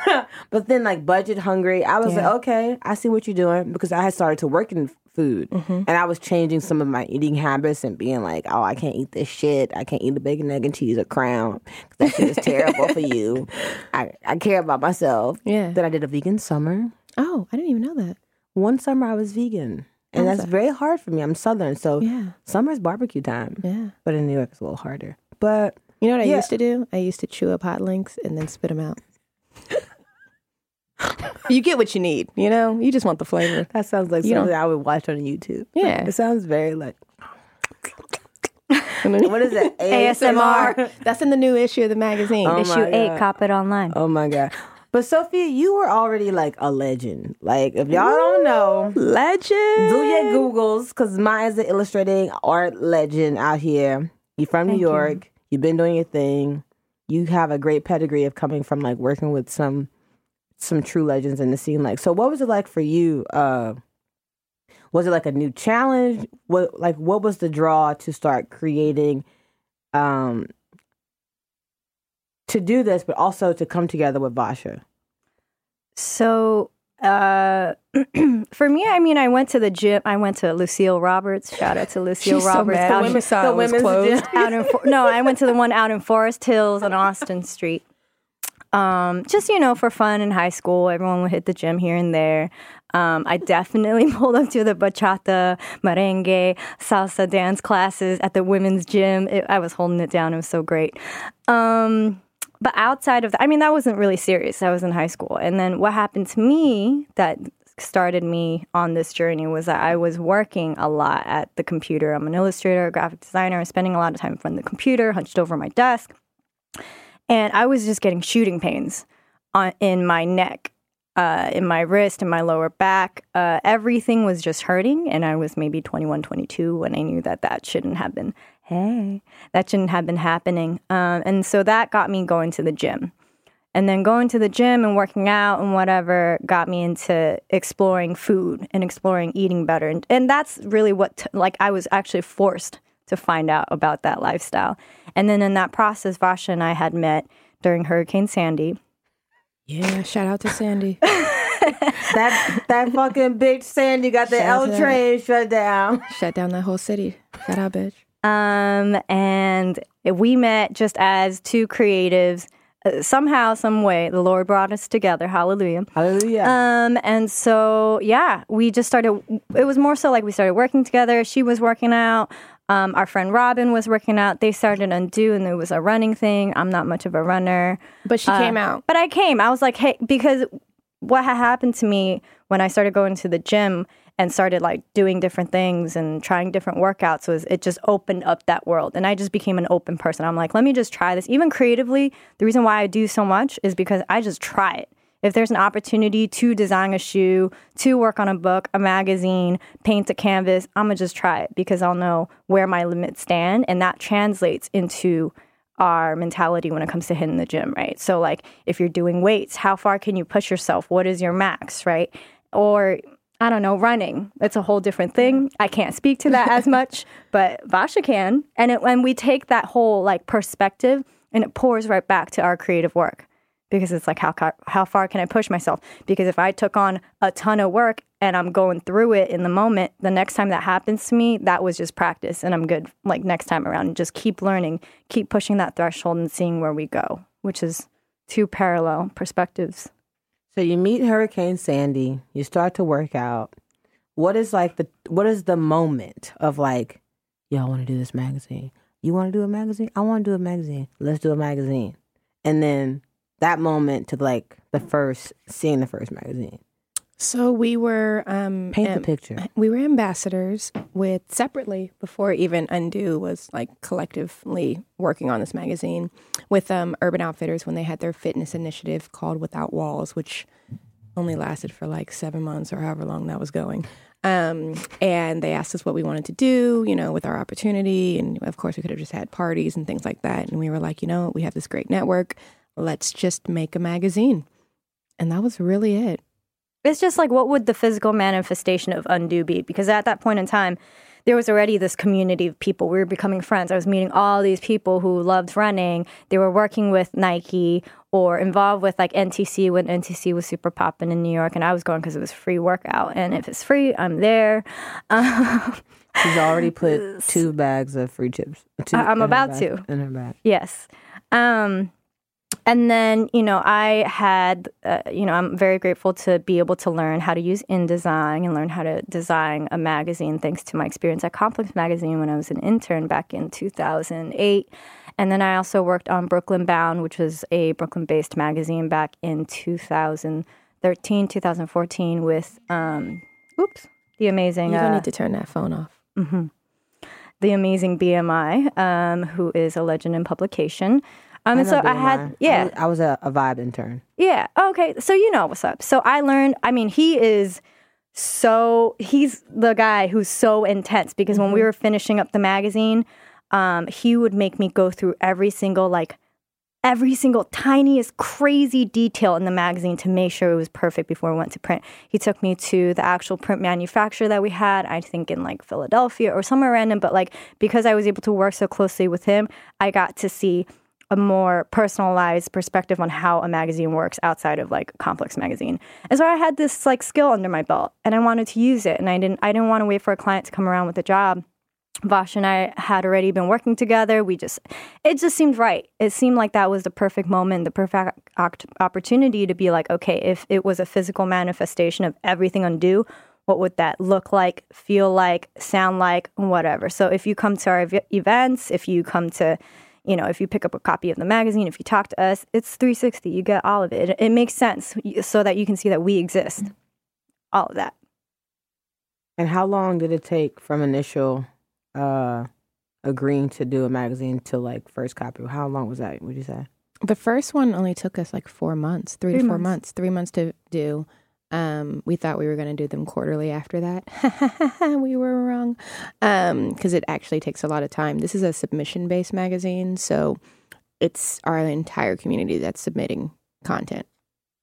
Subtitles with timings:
[0.51, 2.27] but then like budget hungry, I was Yeah.
[2.27, 5.49] like, okay, I see what you're doing because I had started to work in food
[5.51, 8.95] and I was changing some of my eating habits and being like, oh, I can't
[8.95, 9.73] eat this shit.
[9.75, 11.63] I can't eat the bacon, egg, and cheese or crown.
[11.97, 13.47] That shit is terrible for you.
[13.95, 15.39] I, I care about myself.
[15.47, 15.71] Yeah.
[15.71, 16.91] Then I did a vegan summer.
[17.17, 18.19] Oh, I didn't even know that.
[18.53, 19.87] One summer I was vegan.
[20.15, 21.23] And that's very hard for me.
[21.23, 22.27] I'm Southern, so Yeah.
[22.45, 23.57] summer's barbecue time.
[23.63, 23.91] Yeah.
[24.05, 25.17] But in New York, it's a little harder.
[25.41, 26.87] But You know what I used to do?
[26.93, 28.99] I used to chew up hot links and then spit them out.
[31.51, 32.79] you get what you need, you know?
[32.79, 33.67] You just want the flavor.
[33.73, 35.67] that sounds like You don't- something I would watch on YouTube.
[35.75, 36.05] Yeah.
[36.07, 36.97] It sounds very like,
[39.05, 39.79] what is it?
[39.79, 40.91] ASMR.
[41.03, 42.47] That's in the new issue of the magazine.
[42.49, 43.19] Oh Issue eight, God.
[43.19, 43.93] cop it online.
[43.97, 44.53] Oh my god.
[44.95, 47.35] But Sophia, you were already like a legend.
[47.41, 49.91] Like if y'all don't know, Legend.
[49.91, 54.09] do your Googles because mine is an illustrating art legend out here.
[54.37, 54.89] You from New Thank you.
[54.91, 55.33] York.
[55.51, 56.63] You've been doing your thing.
[57.09, 59.89] You have a great pedigree of coming from like working with some
[60.59, 61.83] some true legends in the scene.
[61.83, 63.27] Like, so what was it like for you?
[63.33, 63.75] Uh
[64.93, 66.29] was it like a new challenge?
[66.47, 69.25] What like what was the draw to start creating
[69.93, 70.47] um
[72.49, 74.83] to do this, but also to come together with Vasha?
[75.97, 76.71] So
[77.03, 77.75] Uh,
[78.53, 80.01] for me, I mean, I went to the gym.
[80.07, 81.55] I went to Lucille Roberts.
[81.55, 82.79] Shout out to Lucille She's Roberts.
[82.79, 84.25] out The women's side the was women's closed.
[84.35, 87.43] out in For- no, I went to the one out in Forest Hills on Austin
[87.43, 87.85] Street.
[88.73, 91.95] Um, just you know, for fun in high school, everyone would hit the gym here
[91.97, 92.49] and there.
[92.95, 98.87] Um, I definitely pulled up to the bachata, merengue, salsa dance classes at the women's
[98.87, 99.29] gym.
[99.29, 100.33] It, I was holding it down.
[100.33, 100.97] It was so great.
[101.49, 102.21] Um,
[102.61, 104.63] but outside of that, I mean, that wasn't really serious.
[104.63, 105.37] I was in high school.
[105.37, 107.39] And then what happened to me that
[107.79, 112.13] started me on this journey was that I was working a lot at the computer.
[112.13, 113.57] I'm an illustrator, a graphic designer.
[113.57, 115.69] I was spending a lot of time in front of the computer, hunched over my
[115.69, 116.15] desk.
[117.29, 119.07] And I was just getting shooting pains
[119.55, 120.73] on, in my neck,
[121.17, 123.25] uh, in my wrist, in my lower back.
[123.35, 125.11] Uh, everything was just hurting.
[125.11, 128.35] And I was maybe 21, 22 when I knew that that shouldn't have been,
[128.65, 130.81] hey, that shouldn't have been happening.
[130.91, 133.13] Um, and so that got me going to the gym.
[133.77, 138.15] And then going to the gym and working out and whatever got me into exploring
[138.15, 139.89] food and exploring eating better.
[139.89, 142.79] And, and that's really what, t- like, I was actually forced
[143.09, 144.79] to find out about that lifestyle.
[145.17, 147.27] And then in that process, Vasha and I had met
[147.63, 148.79] during Hurricane Sandy.
[149.67, 150.99] Yeah, shout out to Sandy.
[152.15, 156.03] That that fucking bitch Sandy got the Shout L train shut down.
[156.19, 157.17] Shut down that whole city.
[157.47, 157.95] Shout out, bitch.
[158.25, 162.49] Um, and we met just as two creatives.
[162.87, 165.29] Uh, somehow, some way, the Lord brought us together.
[165.29, 165.85] Hallelujah.
[165.95, 166.43] Hallelujah.
[166.43, 169.23] Um, and so yeah, we just started.
[169.55, 171.23] It was more so like we started working together.
[171.25, 172.33] She was working out.
[172.71, 174.41] Um, our friend Robin was working out.
[174.41, 176.53] They started Undo, and it was a running thing.
[176.57, 178.85] I'm not much of a runner, But she came out.
[178.87, 179.39] but I came.
[179.39, 180.47] I was like, hey, because
[181.01, 183.87] what had happened to me when I started going to the gym
[184.19, 188.47] and started like doing different things and trying different workouts was it just opened up
[188.47, 188.93] that world.
[188.95, 190.25] And I just became an open person.
[190.25, 191.29] I'm like, let me just try this.
[191.29, 194.89] Even creatively, the reason why I do so much is because I just try it.
[195.23, 199.59] If there's an opportunity to design a shoe, to work on a book, a magazine,
[199.83, 203.65] paint a canvas, I'm gonna just try it because I'll know where my limits stand.
[203.67, 205.33] And that translates into
[205.79, 207.99] our mentality when it comes to hitting the gym, right?
[207.99, 210.91] So, like, if you're doing weights, how far can you push yourself?
[210.91, 212.15] What is your max, right?
[212.53, 212.99] Or,
[213.45, 214.33] I don't know, running.
[214.41, 215.51] It's a whole different thing.
[215.61, 218.43] I can't speak to that as much, but Vasha can.
[218.57, 222.43] And it, when we take that whole like perspective and it pours right back to
[222.43, 223.29] our creative work
[223.71, 224.35] because it's like how
[224.67, 225.81] how far can I push myself?
[226.07, 229.43] Because if I took on a ton of work and I'm going through it in
[229.43, 232.67] the moment, the next time that happens to me, that was just practice and I'm
[232.67, 236.63] good like next time around and just keep learning, keep pushing that threshold and seeing
[236.63, 237.89] where we go, which is
[238.27, 239.91] two parallel perspectives.
[240.55, 243.55] So you meet Hurricane Sandy, you start to work out.
[244.15, 247.01] What is like the what is the moment of like,
[247.51, 248.71] y'all want to do this magazine.
[249.03, 249.91] You want to do a magazine?
[249.97, 250.87] I want to do a magazine.
[251.01, 251.97] Let's do a magazine.
[252.45, 253.03] And then
[253.41, 256.61] that moment to like the first seeing the first magazine.
[257.17, 259.37] So we were um Paint the picture.
[259.57, 266.11] we were ambassadors with separately before even Undo was like collectively working on this magazine
[266.51, 270.47] with um, Urban Outfitters when they had their fitness initiative called Without Walls, which
[271.17, 273.87] only lasted for like seven months or however long that was going.
[274.25, 278.19] Um, and they asked us what we wanted to do, you know, with our opportunity.
[278.19, 280.49] And of course, we could have just had parties and things like that.
[280.49, 282.35] And we were like, you know, we have this great network.
[282.77, 284.47] Let's just make a magazine.
[285.19, 286.21] And that was really it.
[286.85, 289.63] It's just like what would the physical manifestation of undo be?
[289.63, 290.77] Because at that point in time,
[291.27, 292.91] there was already this community of people.
[292.91, 293.71] We were becoming friends.
[293.73, 296.05] I was meeting all these people who loved running.
[296.29, 301.11] They were working with Nike or involved with like NTC when NTC was super popping
[301.11, 303.13] in New York, and I was going because it was free workout.
[303.17, 304.65] And if it's free, I'm there.
[305.09, 305.77] Um,
[306.23, 308.63] She's already put two bags of free chips.
[308.93, 309.85] I- I'm about bag- to.
[309.93, 310.35] in her bag.
[310.45, 310.87] Yes.
[311.33, 311.91] Um,
[312.67, 316.77] and then, you know, I had, uh, you know, I'm very grateful to be able
[316.77, 320.77] to learn how to use InDesign and learn how to design a magazine thanks to
[320.77, 324.69] my experience at Complex Magazine when I was an intern back in 2008.
[325.19, 329.17] And then I also worked on Brooklyn Bound, which was a Brooklyn based magazine back
[329.21, 333.23] in 2013, 2014 with, um,
[333.61, 333.87] oops,
[334.19, 334.73] the amazing.
[334.73, 336.01] You don't uh, need to turn that phone off.
[337.41, 341.03] the amazing BMI, um, who is a legend in publication.
[341.47, 344.03] Um, and so I had, yeah, I was, I was a, a vibe intern.
[344.17, 344.47] yeah.
[344.59, 345.83] Okay, so you know what's up.
[345.83, 346.55] So I learned.
[346.63, 347.61] I mean, he is
[348.15, 353.05] so he's the guy who's so intense because when we were finishing up the magazine,
[353.51, 356.17] um, he would make me go through every single like
[356.85, 361.33] every single tiniest crazy detail in the magazine to make sure it was perfect before
[361.33, 361.83] we went to print.
[362.09, 365.65] He took me to the actual print manufacturer that we had, I think in like
[365.65, 369.25] Philadelphia or somewhere random, but like because I was able to work so closely with
[369.25, 369.49] him,
[369.81, 370.67] I got to see
[371.15, 375.79] a more personalized perspective on how a magazine works outside of like complex magazine
[376.11, 378.85] and so i had this like skill under my belt and i wanted to use
[378.85, 380.87] it and i didn't i didn't want to wait for a client to come around
[380.87, 381.43] with a job
[382.03, 384.25] Vosh and I had already been working together.
[384.25, 384.59] We just,
[385.05, 385.89] it just seemed right.
[386.01, 388.19] It seemed like that was the perfect moment, the perfect
[388.81, 393.07] opportunity to be like, okay, if it was a physical manifestation of everything undo,
[393.47, 396.89] what would that look like, feel like, sound like, whatever.
[396.89, 399.59] So if you come to our ev- events, if you come to,
[400.05, 402.21] you know, if you pick up a copy of the magazine, if you talk to
[402.21, 403.31] us, it's 360.
[403.31, 404.11] You get all of it.
[404.11, 406.65] It, it makes sense so that you can see that we exist.
[407.53, 407.95] All of that.
[409.39, 411.47] And how long did it take from initial
[411.95, 412.45] uh
[413.03, 415.45] agreeing to do a magazine to like first copy?
[415.47, 416.23] How long was that?
[416.23, 416.67] Would you say?
[417.03, 419.89] The first one only took us like four months, three, Three to four months.
[419.89, 421.07] months, three months to do.
[421.55, 424.81] Um, we thought we were going to do them quarterly after that.
[424.99, 425.77] we were wrong
[426.21, 428.19] because it actually takes a lot of time.
[428.19, 430.37] This is a submission based magazine, so
[430.99, 433.31] it's our entire community that's submitting
[433.63, 434.07] content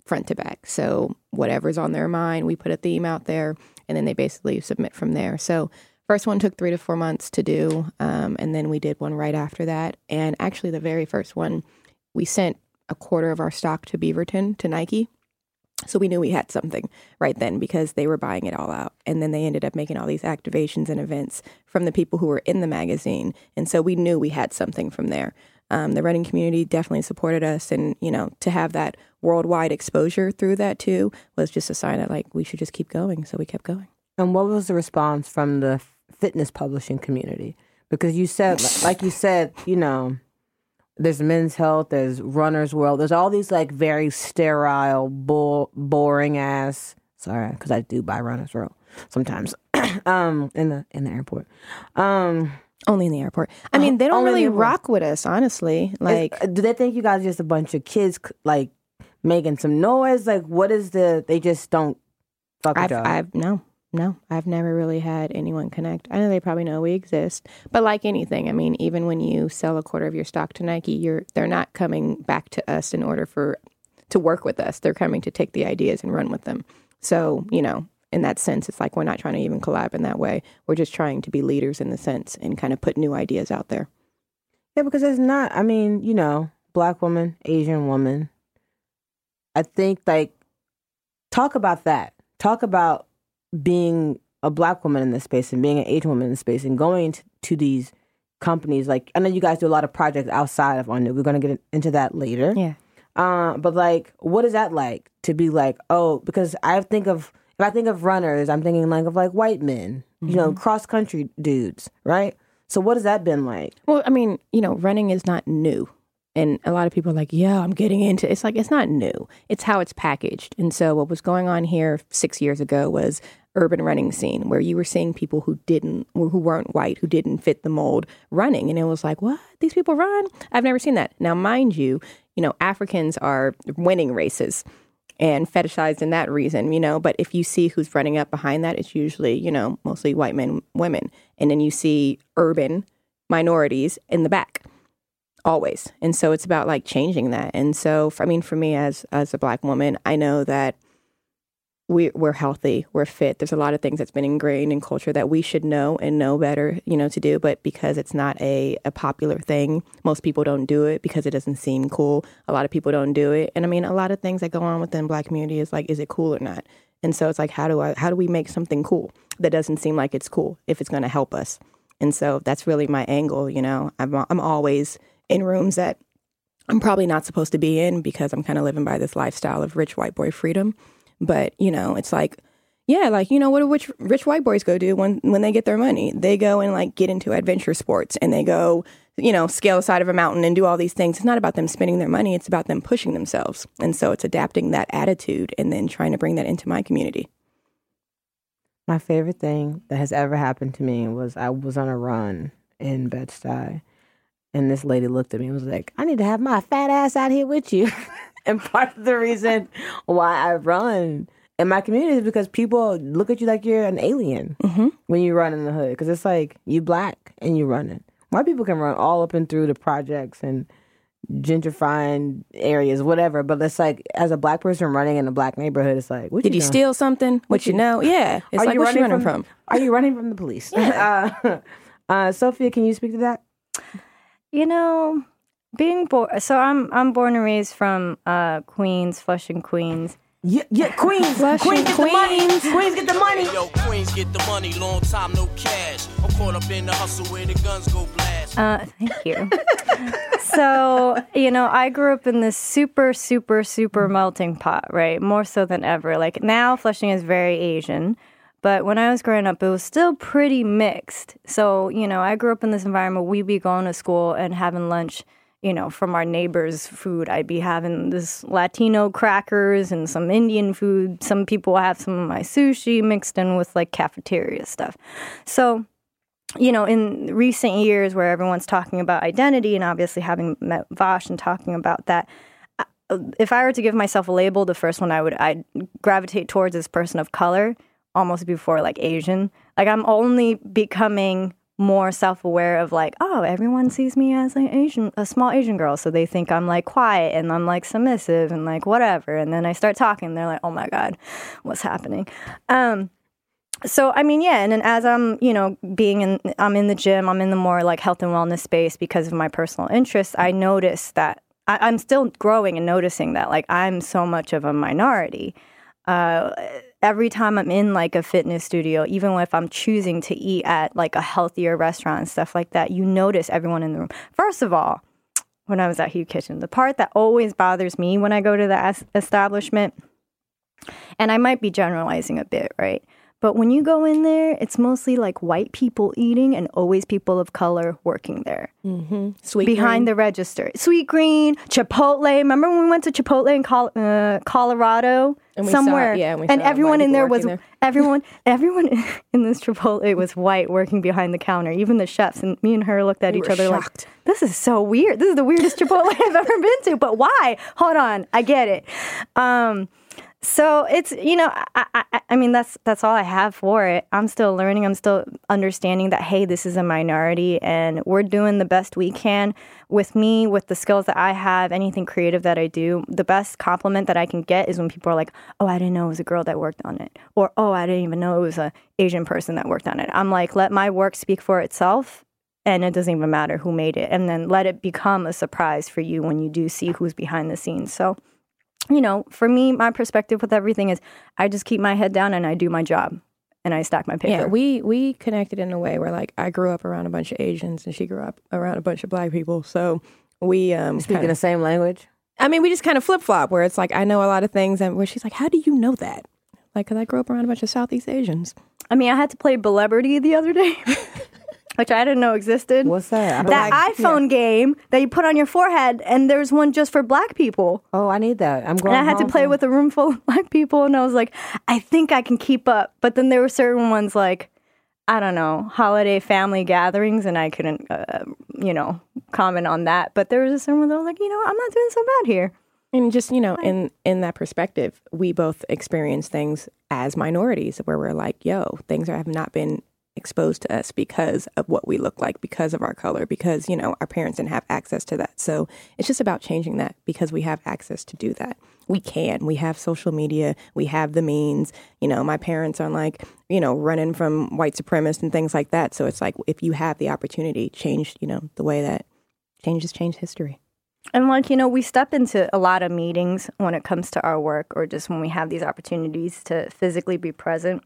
[0.06, 0.66] front to back.
[0.66, 3.56] So whatever's on their mind, we put a theme out there,
[3.88, 5.38] and then they basically submit from there.
[5.38, 5.72] So
[6.10, 9.14] first one took three to four months to do, um, and then we did one
[9.14, 9.96] right after that.
[10.10, 11.64] And actually, the very first one,
[12.14, 12.58] we sent
[12.90, 15.08] a quarter of our stock to Beaverton to Nike.
[15.88, 18.94] So we knew we had something right then because they were buying it all out.
[19.06, 22.28] And then they ended up making all these activations and events from the people who
[22.28, 23.34] were in the magazine.
[23.58, 25.34] And so we knew we had something from there.
[25.70, 27.72] Um, the running community definitely supported us.
[27.72, 32.00] And, you know, to have that worldwide exposure through that too was just a sign
[32.00, 33.26] that like we should just keep going.
[33.26, 33.88] So we kept going.
[34.18, 37.56] And what was the response from the fitness publishing community?
[37.90, 40.18] Because you said, like you said, you know,
[41.02, 46.96] there's men's health, there's runner's world, there's all these like very sterile, bo- boring ass.
[47.18, 48.74] Sorry, because I do buy runner's world
[49.10, 49.54] sometimes.
[50.06, 51.48] um, in the in the airport.
[51.96, 52.52] Um,
[52.88, 53.50] Only in the airport.
[53.74, 55.94] I mean, they don't in the really rock with us, honestly.
[56.00, 58.72] Like, is- do they think you guys are just a bunch of kids like
[59.24, 60.28] making some noise?
[60.28, 61.24] Like, what is the?
[61.28, 61.98] They just don't
[62.64, 63.08] fuck with I've, y'all.
[63.08, 63.62] I've no,
[63.94, 66.08] no, I've never really had anyone connect.
[66.10, 69.50] I know they probably know we exist, but like anything, I mean, even when you
[69.50, 72.94] sell a quarter of your stock to Nike, you're they're not coming back to us
[72.94, 73.60] in order for
[74.10, 74.80] to work with us.
[74.80, 76.64] They're coming to take the ideas and run with them.
[77.02, 80.04] So you know, in that sense, it's like we're not trying to even collab in
[80.04, 80.42] that way.
[80.68, 83.52] We're just trying to be leaders in the sense and kind of put new ideas
[83.52, 83.90] out there.
[84.78, 85.52] Yeah, because it's not.
[85.54, 88.30] I mean, you know, black woman, Asian woman.
[89.54, 90.34] I think like
[91.30, 92.14] talk about that.
[92.40, 93.08] Talk about
[93.62, 96.64] being a black woman in this space and being an Asian woman in this space
[96.64, 97.92] and going to, to these
[98.40, 98.88] companies.
[98.88, 101.14] Like I know you guys do a lot of projects outside of Undo.
[101.14, 102.54] We're gonna get into that later.
[102.56, 102.74] Yeah.
[103.16, 105.78] Uh, but like, what is that like to be like?
[105.90, 109.32] Oh, because I think of if I think of runners, I'm thinking like of like
[109.32, 112.36] white men, you know, cross country dudes, right?
[112.68, 113.76] So what has that been like?
[113.86, 115.90] Well, I mean, you know, running is not new.
[116.34, 118.32] And a lot of people are like, yeah, I'm getting into it.
[118.32, 119.28] It's like, it's not new.
[119.50, 120.56] It's how it's packaged.
[120.58, 123.22] And so, what was going on here six years ago was
[123.56, 127.40] urban running scene where you were seeing people who didn't, who weren't white, who didn't
[127.40, 128.70] fit the mold running.
[128.70, 129.40] And it was like, what?
[129.60, 130.26] These people run?
[130.52, 131.14] I've never seen that.
[131.20, 132.00] Now, mind you,
[132.36, 134.64] you know, Africans are winning races
[135.20, 137.00] and fetishized in that reason, you know.
[137.00, 140.36] But if you see who's running up behind that, it's usually, you know, mostly white
[140.36, 141.12] men, women.
[141.38, 142.86] And then you see urban
[143.30, 144.64] minorities in the back
[145.46, 145.90] always.
[146.02, 147.52] And so it's about like changing that.
[147.54, 150.76] And so, for, I mean, for me as as a black woman, I know that
[151.92, 153.40] we we're healthy, we're fit.
[153.40, 156.18] There's a lot of things that's been ingrained in culture that we should know and
[156.18, 157.38] know better, you know, to do.
[157.38, 161.32] But because it's not a a popular thing, most people don't do it because it
[161.32, 162.26] doesn't seem cool.
[162.48, 164.52] A lot of people don't do it, and I mean, a lot of things that
[164.52, 166.66] go on within black community is like, is it cool or not?
[167.04, 169.78] And so it's like, how do I how do we make something cool that doesn't
[169.78, 171.60] seem like it's cool if it's going to help us?
[172.00, 173.50] And so that's really my angle.
[173.50, 174.98] You know, I'm I'm always
[175.30, 175.98] in rooms that
[176.70, 179.62] I'm probably not supposed to be in because I'm kind of living by this lifestyle
[179.62, 180.76] of rich white boy freedom.
[181.22, 182.38] But you know, it's like,
[182.88, 185.52] yeah, like you know, what do rich rich white boys go do when when they
[185.52, 186.12] get their money?
[186.14, 188.84] They go and like get into adventure sports and they go,
[189.18, 191.18] you know, scale the side of a mountain and do all these things.
[191.18, 193.68] It's not about them spending their money; it's about them pushing themselves.
[193.80, 197.30] And so it's adapting that attitude and then trying to bring that into my community.
[198.88, 202.52] My favorite thing that has ever happened to me was I was on a run
[202.80, 203.82] in Bed-Stuy,
[204.56, 206.90] and this lady looked at me and was like, "I need to have my fat
[206.90, 207.92] ass out here with you."
[208.46, 209.68] and part of the reason
[210.06, 211.28] why I run
[211.60, 214.56] in my community is because people look at you like you're an alien
[215.08, 215.92] when you run in the hood.
[215.92, 218.04] Because it's like you black and you running.
[218.30, 220.66] White people can run all up and through the projects and
[221.34, 223.44] gentrifying areas, whatever.
[223.44, 226.44] But it's like as a black person running in a black neighborhood, it's like, what
[226.44, 226.72] Did you doing?
[226.72, 227.42] steal something?
[227.48, 228.02] What you know?
[228.12, 229.46] Yeah, it's Are like you what you running running from?
[229.68, 230.74] Are you running from the police?
[230.74, 231.60] uh,
[232.10, 233.44] uh, Sophia, can you speak to that?
[234.52, 235.24] You know,
[235.76, 236.40] being born.
[236.40, 240.18] So I'm I'm born and raised from uh, Queens, Flushing, Queens.
[240.44, 242.72] Yeah, yeah, Queens, Flushing Queens get the money, Queens.
[242.72, 243.44] Queens get the money.
[243.44, 246.08] Yo, Queens get the money, long time no cash.
[246.24, 248.58] I'm caught up in the hustle where the guns go blast.
[248.58, 249.50] Uh, thank you.
[250.40, 255.22] so, you know, I grew up in this super, super, super melting pot, right?
[255.22, 256.18] More so than ever.
[256.18, 258.18] Like now, Flushing is very Asian.
[258.62, 261.36] But when I was growing up, it was still pretty mixed.
[261.46, 263.26] So, you know, I grew up in this environment.
[263.26, 265.24] We'd be going to school and having lunch,
[265.62, 267.30] you know, from our neighbors' food.
[267.30, 271.24] I'd be having this Latino crackers and some Indian food.
[271.24, 274.98] Some people have some of my sushi mixed in with like cafeteria stuff.
[275.46, 275.86] So,
[276.58, 281.28] you know, in recent years where everyone's talking about identity and obviously having met Vosh
[281.30, 282.28] and talking about that,
[283.40, 285.64] if I were to give myself a label, the first one I would I'd
[286.02, 287.76] gravitate towards is person of color,
[288.16, 289.52] almost before like Asian.
[289.78, 295.12] Like I'm only becoming more self-aware of like, oh, everyone sees me as an Asian,
[295.18, 298.66] a small Asian girl, so they think I'm like quiet and I'm like submissive and
[298.66, 299.36] like whatever.
[299.36, 301.18] And then I start talking, they're like, oh my god,
[301.64, 302.28] what's happening?
[302.70, 303.10] Um,
[303.86, 306.96] so I mean, yeah, and then as I'm, you know, being in, I'm in the
[306.96, 310.36] gym, I'm in the more like health and wellness space because of my personal interests.
[310.38, 314.66] I notice that I, I'm still growing and noticing that like I'm so much of
[314.66, 315.56] a minority.
[316.06, 316.52] Uh,
[317.02, 320.96] every time I'm in like a fitness studio, even if I'm choosing to eat at
[320.96, 324.10] like a healthier restaurant and stuff like that, you notice everyone in the room.
[324.34, 325.02] First of all,
[325.66, 328.58] when I was at Hu Kitchen, the part that always bothers me when I go
[328.58, 329.94] to the establishment,
[331.20, 333.04] and I might be generalizing a bit, right?
[333.42, 337.40] But when you go in there, it's mostly like white people eating and always people
[337.40, 338.72] of color working there
[339.42, 340.72] Sweet behind the register.
[340.76, 342.38] Sweetgreen, Chipotle.
[342.38, 345.36] Remember when we went to Chipotle in Col- uh, Colorado?
[345.58, 347.60] And we saw- somewhere, yeah, and we and saw everyone in there was there.
[347.82, 348.22] everyone.
[348.46, 348.88] Everyone
[349.34, 351.72] in this Chipotle was white, working behind the counter.
[351.72, 352.42] Even the chefs.
[352.44, 354.06] And me and her looked at We each other shocked.
[354.08, 355.20] like, "This is so weird.
[355.20, 357.58] This is the weirdest Chipotle I've ever been to." But why?
[357.78, 358.86] Hold on, I get it.
[359.36, 359.90] Um,
[360.44, 364.08] so it's you know I, I I mean that's that's all I have for it.
[364.12, 364.86] I'm still learning.
[364.86, 369.12] I'm still understanding that hey, this is a minority, and we're doing the best we
[369.12, 369.54] can
[369.90, 371.72] with me with the skills that I have.
[371.72, 375.12] Anything creative that I do, the best compliment that I can get is when people
[375.12, 377.52] are like, "Oh, I didn't know it was a girl that worked on it," or
[377.56, 380.32] "Oh, I didn't even know it was a Asian person that worked on it." I'm
[380.32, 382.24] like, let my work speak for itself.
[382.66, 384.10] And it doesn't even matter who made it.
[384.12, 387.50] And then let it become a surprise for you when you do see who's behind
[387.50, 387.92] the scenes.
[387.92, 388.18] So,
[388.90, 391.00] you know, for me, my perspective with everything is
[391.38, 393.20] I just keep my head down and I do my job
[393.64, 394.32] and I stack my paper.
[394.32, 397.32] Yeah, we we connected in a way where like I grew up around a bunch
[397.32, 399.64] of Asians and she grew up around a bunch of black people.
[399.64, 400.02] So
[400.42, 402.08] we um Speaking kinda- the same language.
[402.40, 404.44] I mean, we just kind of flip flop where it's like I know a lot
[404.44, 406.26] of things and where she's like, "How do you know that?"
[406.74, 408.56] Like, cause I grew up around a bunch of Southeast Asians.
[408.90, 410.76] I mean, I had to play Celebrity the other day,
[411.76, 412.86] which I didn't know existed.
[412.86, 413.34] What's that?
[413.34, 416.72] I don't that like- iPhone game that you put on your forehead, and there's one
[416.74, 417.84] just for black people.
[417.94, 418.68] Oh, I need that.
[418.68, 418.96] I'm going.
[418.96, 421.06] And I had to play for- with a room full of black people, and I
[421.06, 421.34] was like,
[421.68, 422.96] I think I can keep up.
[423.02, 424.50] But then there were certain ones like,
[425.08, 428.24] I don't know, holiday family gatherings, and I couldn't, uh,
[428.58, 430.14] you know, comment on that.
[430.14, 431.42] But there was a certain one that I was like, you know.
[431.46, 432.52] I'm not doing so bad here.
[432.94, 437.98] And just you know, in in that perspective, we both experience things as minorities, where
[437.98, 439.82] we're like, "Yo, things are, have not been
[440.16, 443.76] exposed to us because of what we look like, because of our color, because you
[443.76, 447.32] know our parents didn't have access to that." So it's just about changing that because
[447.32, 448.58] we have access to do that.
[448.88, 449.46] We can.
[449.46, 450.56] We have social media.
[450.74, 451.72] We have the means.
[452.02, 455.72] You know, my parents are like, you know, running from white supremacists and things like
[455.72, 455.94] that.
[455.94, 458.16] So it's like if you have the opportunity, change.
[458.20, 459.06] You know, the way that
[459.64, 460.60] changes change history.
[461.14, 464.22] And like, you know, we step into a lot of meetings when it comes to
[464.22, 467.84] our work or just when we have these opportunities to physically be present.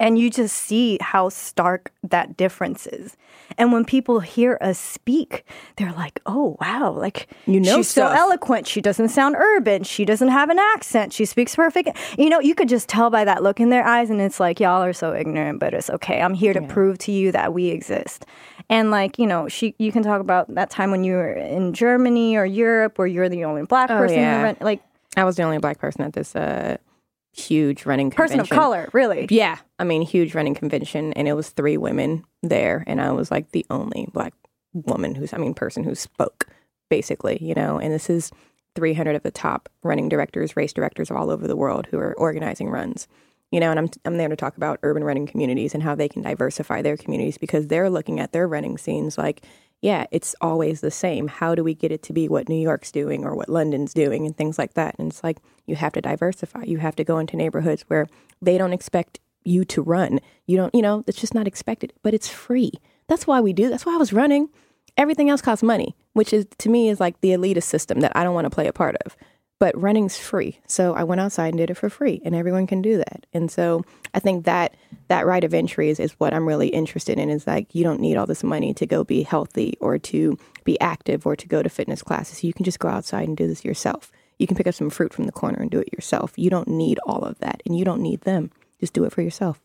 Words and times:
And 0.00 0.16
you 0.18 0.30
just 0.30 0.56
see 0.56 0.96
how 1.00 1.28
stark 1.28 1.90
that 2.04 2.36
difference 2.36 2.86
is. 2.86 3.16
And 3.56 3.72
when 3.72 3.84
people 3.84 4.20
hear 4.20 4.56
us 4.60 4.78
speak, 4.78 5.44
they're 5.76 5.92
like, 5.92 6.20
oh, 6.26 6.56
wow, 6.60 6.92
like, 6.92 7.26
You 7.46 7.58
know 7.60 7.78
she's 7.78 7.88
so 7.88 8.06
eloquent. 8.06 8.68
She 8.68 8.80
doesn't 8.80 9.08
sound 9.08 9.34
urban. 9.36 9.82
She 9.82 10.04
doesn't 10.04 10.28
have 10.28 10.50
an 10.50 10.58
accent. 10.58 11.12
She 11.12 11.24
speaks 11.24 11.56
perfect. 11.56 11.88
You 12.16 12.28
know, 12.28 12.38
you 12.38 12.54
could 12.54 12.68
just 12.68 12.88
tell 12.88 13.10
by 13.10 13.24
that 13.24 13.42
look 13.42 13.58
in 13.58 13.70
their 13.70 13.84
eyes. 13.84 14.08
And 14.10 14.20
it's 14.20 14.38
like, 14.38 14.60
y'all 14.60 14.84
are 14.84 14.92
so 14.92 15.14
ignorant, 15.14 15.58
but 15.58 15.74
it's 15.74 15.90
okay. 15.90 16.20
I'm 16.22 16.34
here 16.34 16.52
to 16.52 16.62
prove 16.62 16.98
to 16.98 17.12
you 17.12 17.32
that 17.32 17.52
we 17.52 17.68
exist. 17.68 18.24
And 18.70 18.92
like, 18.92 19.18
you 19.18 19.26
know, 19.26 19.48
she, 19.48 19.74
you 19.78 19.90
can 19.90 20.02
talk 20.04 20.20
about 20.20 20.54
that 20.54 20.70
time 20.70 20.90
when 20.92 21.02
you 21.02 21.14
were 21.14 21.32
in 21.32 21.72
Germany 21.72 22.36
or 22.36 22.44
Europe 22.44 22.98
where 22.98 23.06
you're 23.08 23.28
the 23.28 23.44
only 23.46 23.62
black 23.64 23.90
Oh, 23.90 23.96
person. 23.98 24.16
the 24.16 24.22
yeah. 24.22 24.42
rent- 24.42 24.62
Like, 24.62 24.80
I 25.16 25.24
was 25.24 25.34
the 25.36 25.42
only 25.42 25.58
black 25.58 25.78
person 25.78 26.02
at 26.02 26.12
this 26.12 26.36
uh, 26.36 26.76
huge 27.32 27.86
running 27.86 28.10
person 28.10 28.40
of 28.40 28.48
color, 28.48 28.88
really. 28.92 29.26
Yeah, 29.30 29.58
I 29.78 29.84
mean, 29.84 30.02
huge 30.02 30.34
running 30.34 30.54
convention, 30.54 31.12
and 31.14 31.28
it 31.28 31.34
was 31.34 31.50
three 31.50 31.76
women 31.76 32.24
there, 32.42 32.84
and 32.86 33.00
I 33.00 33.12
was 33.12 33.30
like 33.30 33.52
the 33.52 33.66
only 33.70 34.08
black 34.12 34.34
woman 34.72 35.14
who's, 35.14 35.32
I 35.32 35.38
mean, 35.38 35.54
person 35.54 35.84
who 35.84 35.94
spoke, 35.94 36.46
basically, 36.90 37.38
you 37.40 37.54
know. 37.54 37.78
And 37.78 37.92
this 37.92 38.10
is 38.10 38.30
300 38.74 39.16
of 39.16 39.22
the 39.22 39.30
top 39.30 39.68
running 39.82 40.08
directors, 40.08 40.56
race 40.56 40.72
directors 40.72 41.10
all 41.10 41.30
over 41.30 41.46
the 41.46 41.56
world 41.56 41.86
who 41.90 41.98
are 41.98 42.14
organizing 42.18 42.70
runs, 42.70 43.08
you 43.50 43.60
know. 43.60 43.70
And 43.70 43.78
I'm 43.78 43.88
I'm 44.04 44.16
there 44.16 44.28
to 44.28 44.36
talk 44.36 44.56
about 44.56 44.80
urban 44.82 45.04
running 45.04 45.26
communities 45.26 45.74
and 45.74 45.82
how 45.82 45.94
they 45.94 46.08
can 46.08 46.22
diversify 46.22 46.82
their 46.82 46.96
communities 46.96 47.38
because 47.38 47.68
they're 47.68 47.90
looking 47.90 48.20
at 48.20 48.32
their 48.32 48.48
running 48.48 48.78
scenes 48.78 49.18
like. 49.18 49.44
Yeah, 49.80 50.06
it's 50.10 50.34
always 50.40 50.80
the 50.80 50.90
same. 50.90 51.28
How 51.28 51.54
do 51.54 51.62
we 51.62 51.74
get 51.74 51.92
it 51.92 52.02
to 52.04 52.12
be 52.12 52.28
what 52.28 52.48
New 52.48 52.60
York's 52.60 52.90
doing 52.90 53.24
or 53.24 53.36
what 53.36 53.48
London's 53.48 53.94
doing 53.94 54.26
and 54.26 54.36
things 54.36 54.58
like 54.58 54.74
that? 54.74 54.96
And 54.98 55.10
it's 55.10 55.22
like 55.22 55.38
you 55.66 55.76
have 55.76 55.92
to 55.92 56.00
diversify. 56.00 56.64
You 56.64 56.78
have 56.78 56.96
to 56.96 57.04
go 57.04 57.18
into 57.18 57.36
neighborhoods 57.36 57.82
where 57.88 58.08
they 58.42 58.58
don't 58.58 58.72
expect 58.72 59.20
you 59.44 59.64
to 59.66 59.82
run. 59.82 60.18
You 60.46 60.56
don't, 60.56 60.74
you 60.74 60.82
know, 60.82 61.04
it's 61.06 61.20
just 61.20 61.34
not 61.34 61.46
expected, 61.46 61.92
but 62.02 62.12
it's 62.12 62.28
free. 62.28 62.72
That's 63.06 63.26
why 63.26 63.40
we 63.40 63.52
do. 63.52 63.70
That's 63.70 63.86
why 63.86 63.94
I 63.94 63.98
was 63.98 64.12
running. 64.12 64.48
Everything 64.96 65.30
else 65.30 65.40
costs 65.40 65.62
money. 65.62 65.94
which 66.18 66.32
is 66.32 66.46
to 66.58 66.68
me 66.68 66.88
is 66.88 66.98
like 66.98 67.20
the 67.20 67.30
elitist 67.30 67.62
system 67.64 68.00
that 68.00 68.10
I 68.16 68.24
don't 68.24 68.34
want 68.34 68.46
to 68.46 68.50
play 68.50 68.66
a 68.66 68.72
part 68.72 68.96
of. 69.06 69.16
But 69.60 69.80
running's 69.80 70.16
free. 70.16 70.60
So 70.66 70.94
I 70.94 71.02
went 71.02 71.20
outside 71.20 71.48
and 71.48 71.58
did 71.58 71.70
it 71.70 71.76
for 71.76 71.90
free 71.90 72.22
and 72.24 72.34
everyone 72.34 72.66
can 72.66 72.80
do 72.80 72.96
that. 72.98 73.26
And 73.32 73.50
so 73.50 73.84
I 74.14 74.20
think 74.20 74.44
that 74.44 74.76
that 75.08 75.26
right 75.26 75.42
of 75.42 75.52
entry 75.52 75.88
is, 75.88 75.98
is 75.98 76.12
what 76.12 76.32
I'm 76.32 76.46
really 76.46 76.68
interested 76.68 77.18
in 77.18 77.28
is 77.28 77.46
like 77.46 77.74
you 77.74 77.82
don't 77.82 78.00
need 78.00 78.16
all 78.16 78.26
this 78.26 78.44
money 78.44 78.72
to 78.74 78.86
go 78.86 79.02
be 79.02 79.22
healthy 79.22 79.74
or 79.80 79.98
to 79.98 80.38
be 80.64 80.78
active 80.80 81.26
or 81.26 81.34
to 81.34 81.48
go 81.48 81.62
to 81.62 81.68
fitness 81.68 82.02
classes. 82.02 82.44
You 82.44 82.52
can 82.52 82.64
just 82.64 82.78
go 82.78 82.88
outside 82.88 83.26
and 83.26 83.36
do 83.36 83.48
this 83.48 83.64
yourself. 83.64 84.12
You 84.38 84.46
can 84.46 84.56
pick 84.56 84.68
up 84.68 84.74
some 84.74 84.90
fruit 84.90 85.12
from 85.12 85.24
the 85.24 85.32
corner 85.32 85.58
and 85.60 85.70
do 85.70 85.80
it 85.80 85.92
yourself. 85.92 86.34
You 86.36 86.50
don't 86.50 86.68
need 86.68 87.00
all 87.04 87.24
of 87.24 87.40
that 87.40 87.60
and 87.66 87.76
you 87.76 87.84
don't 87.84 88.00
need 88.00 88.20
them. 88.20 88.52
Just 88.78 88.92
do 88.92 89.04
it 89.04 89.12
for 89.12 89.22
yourself. 89.22 89.60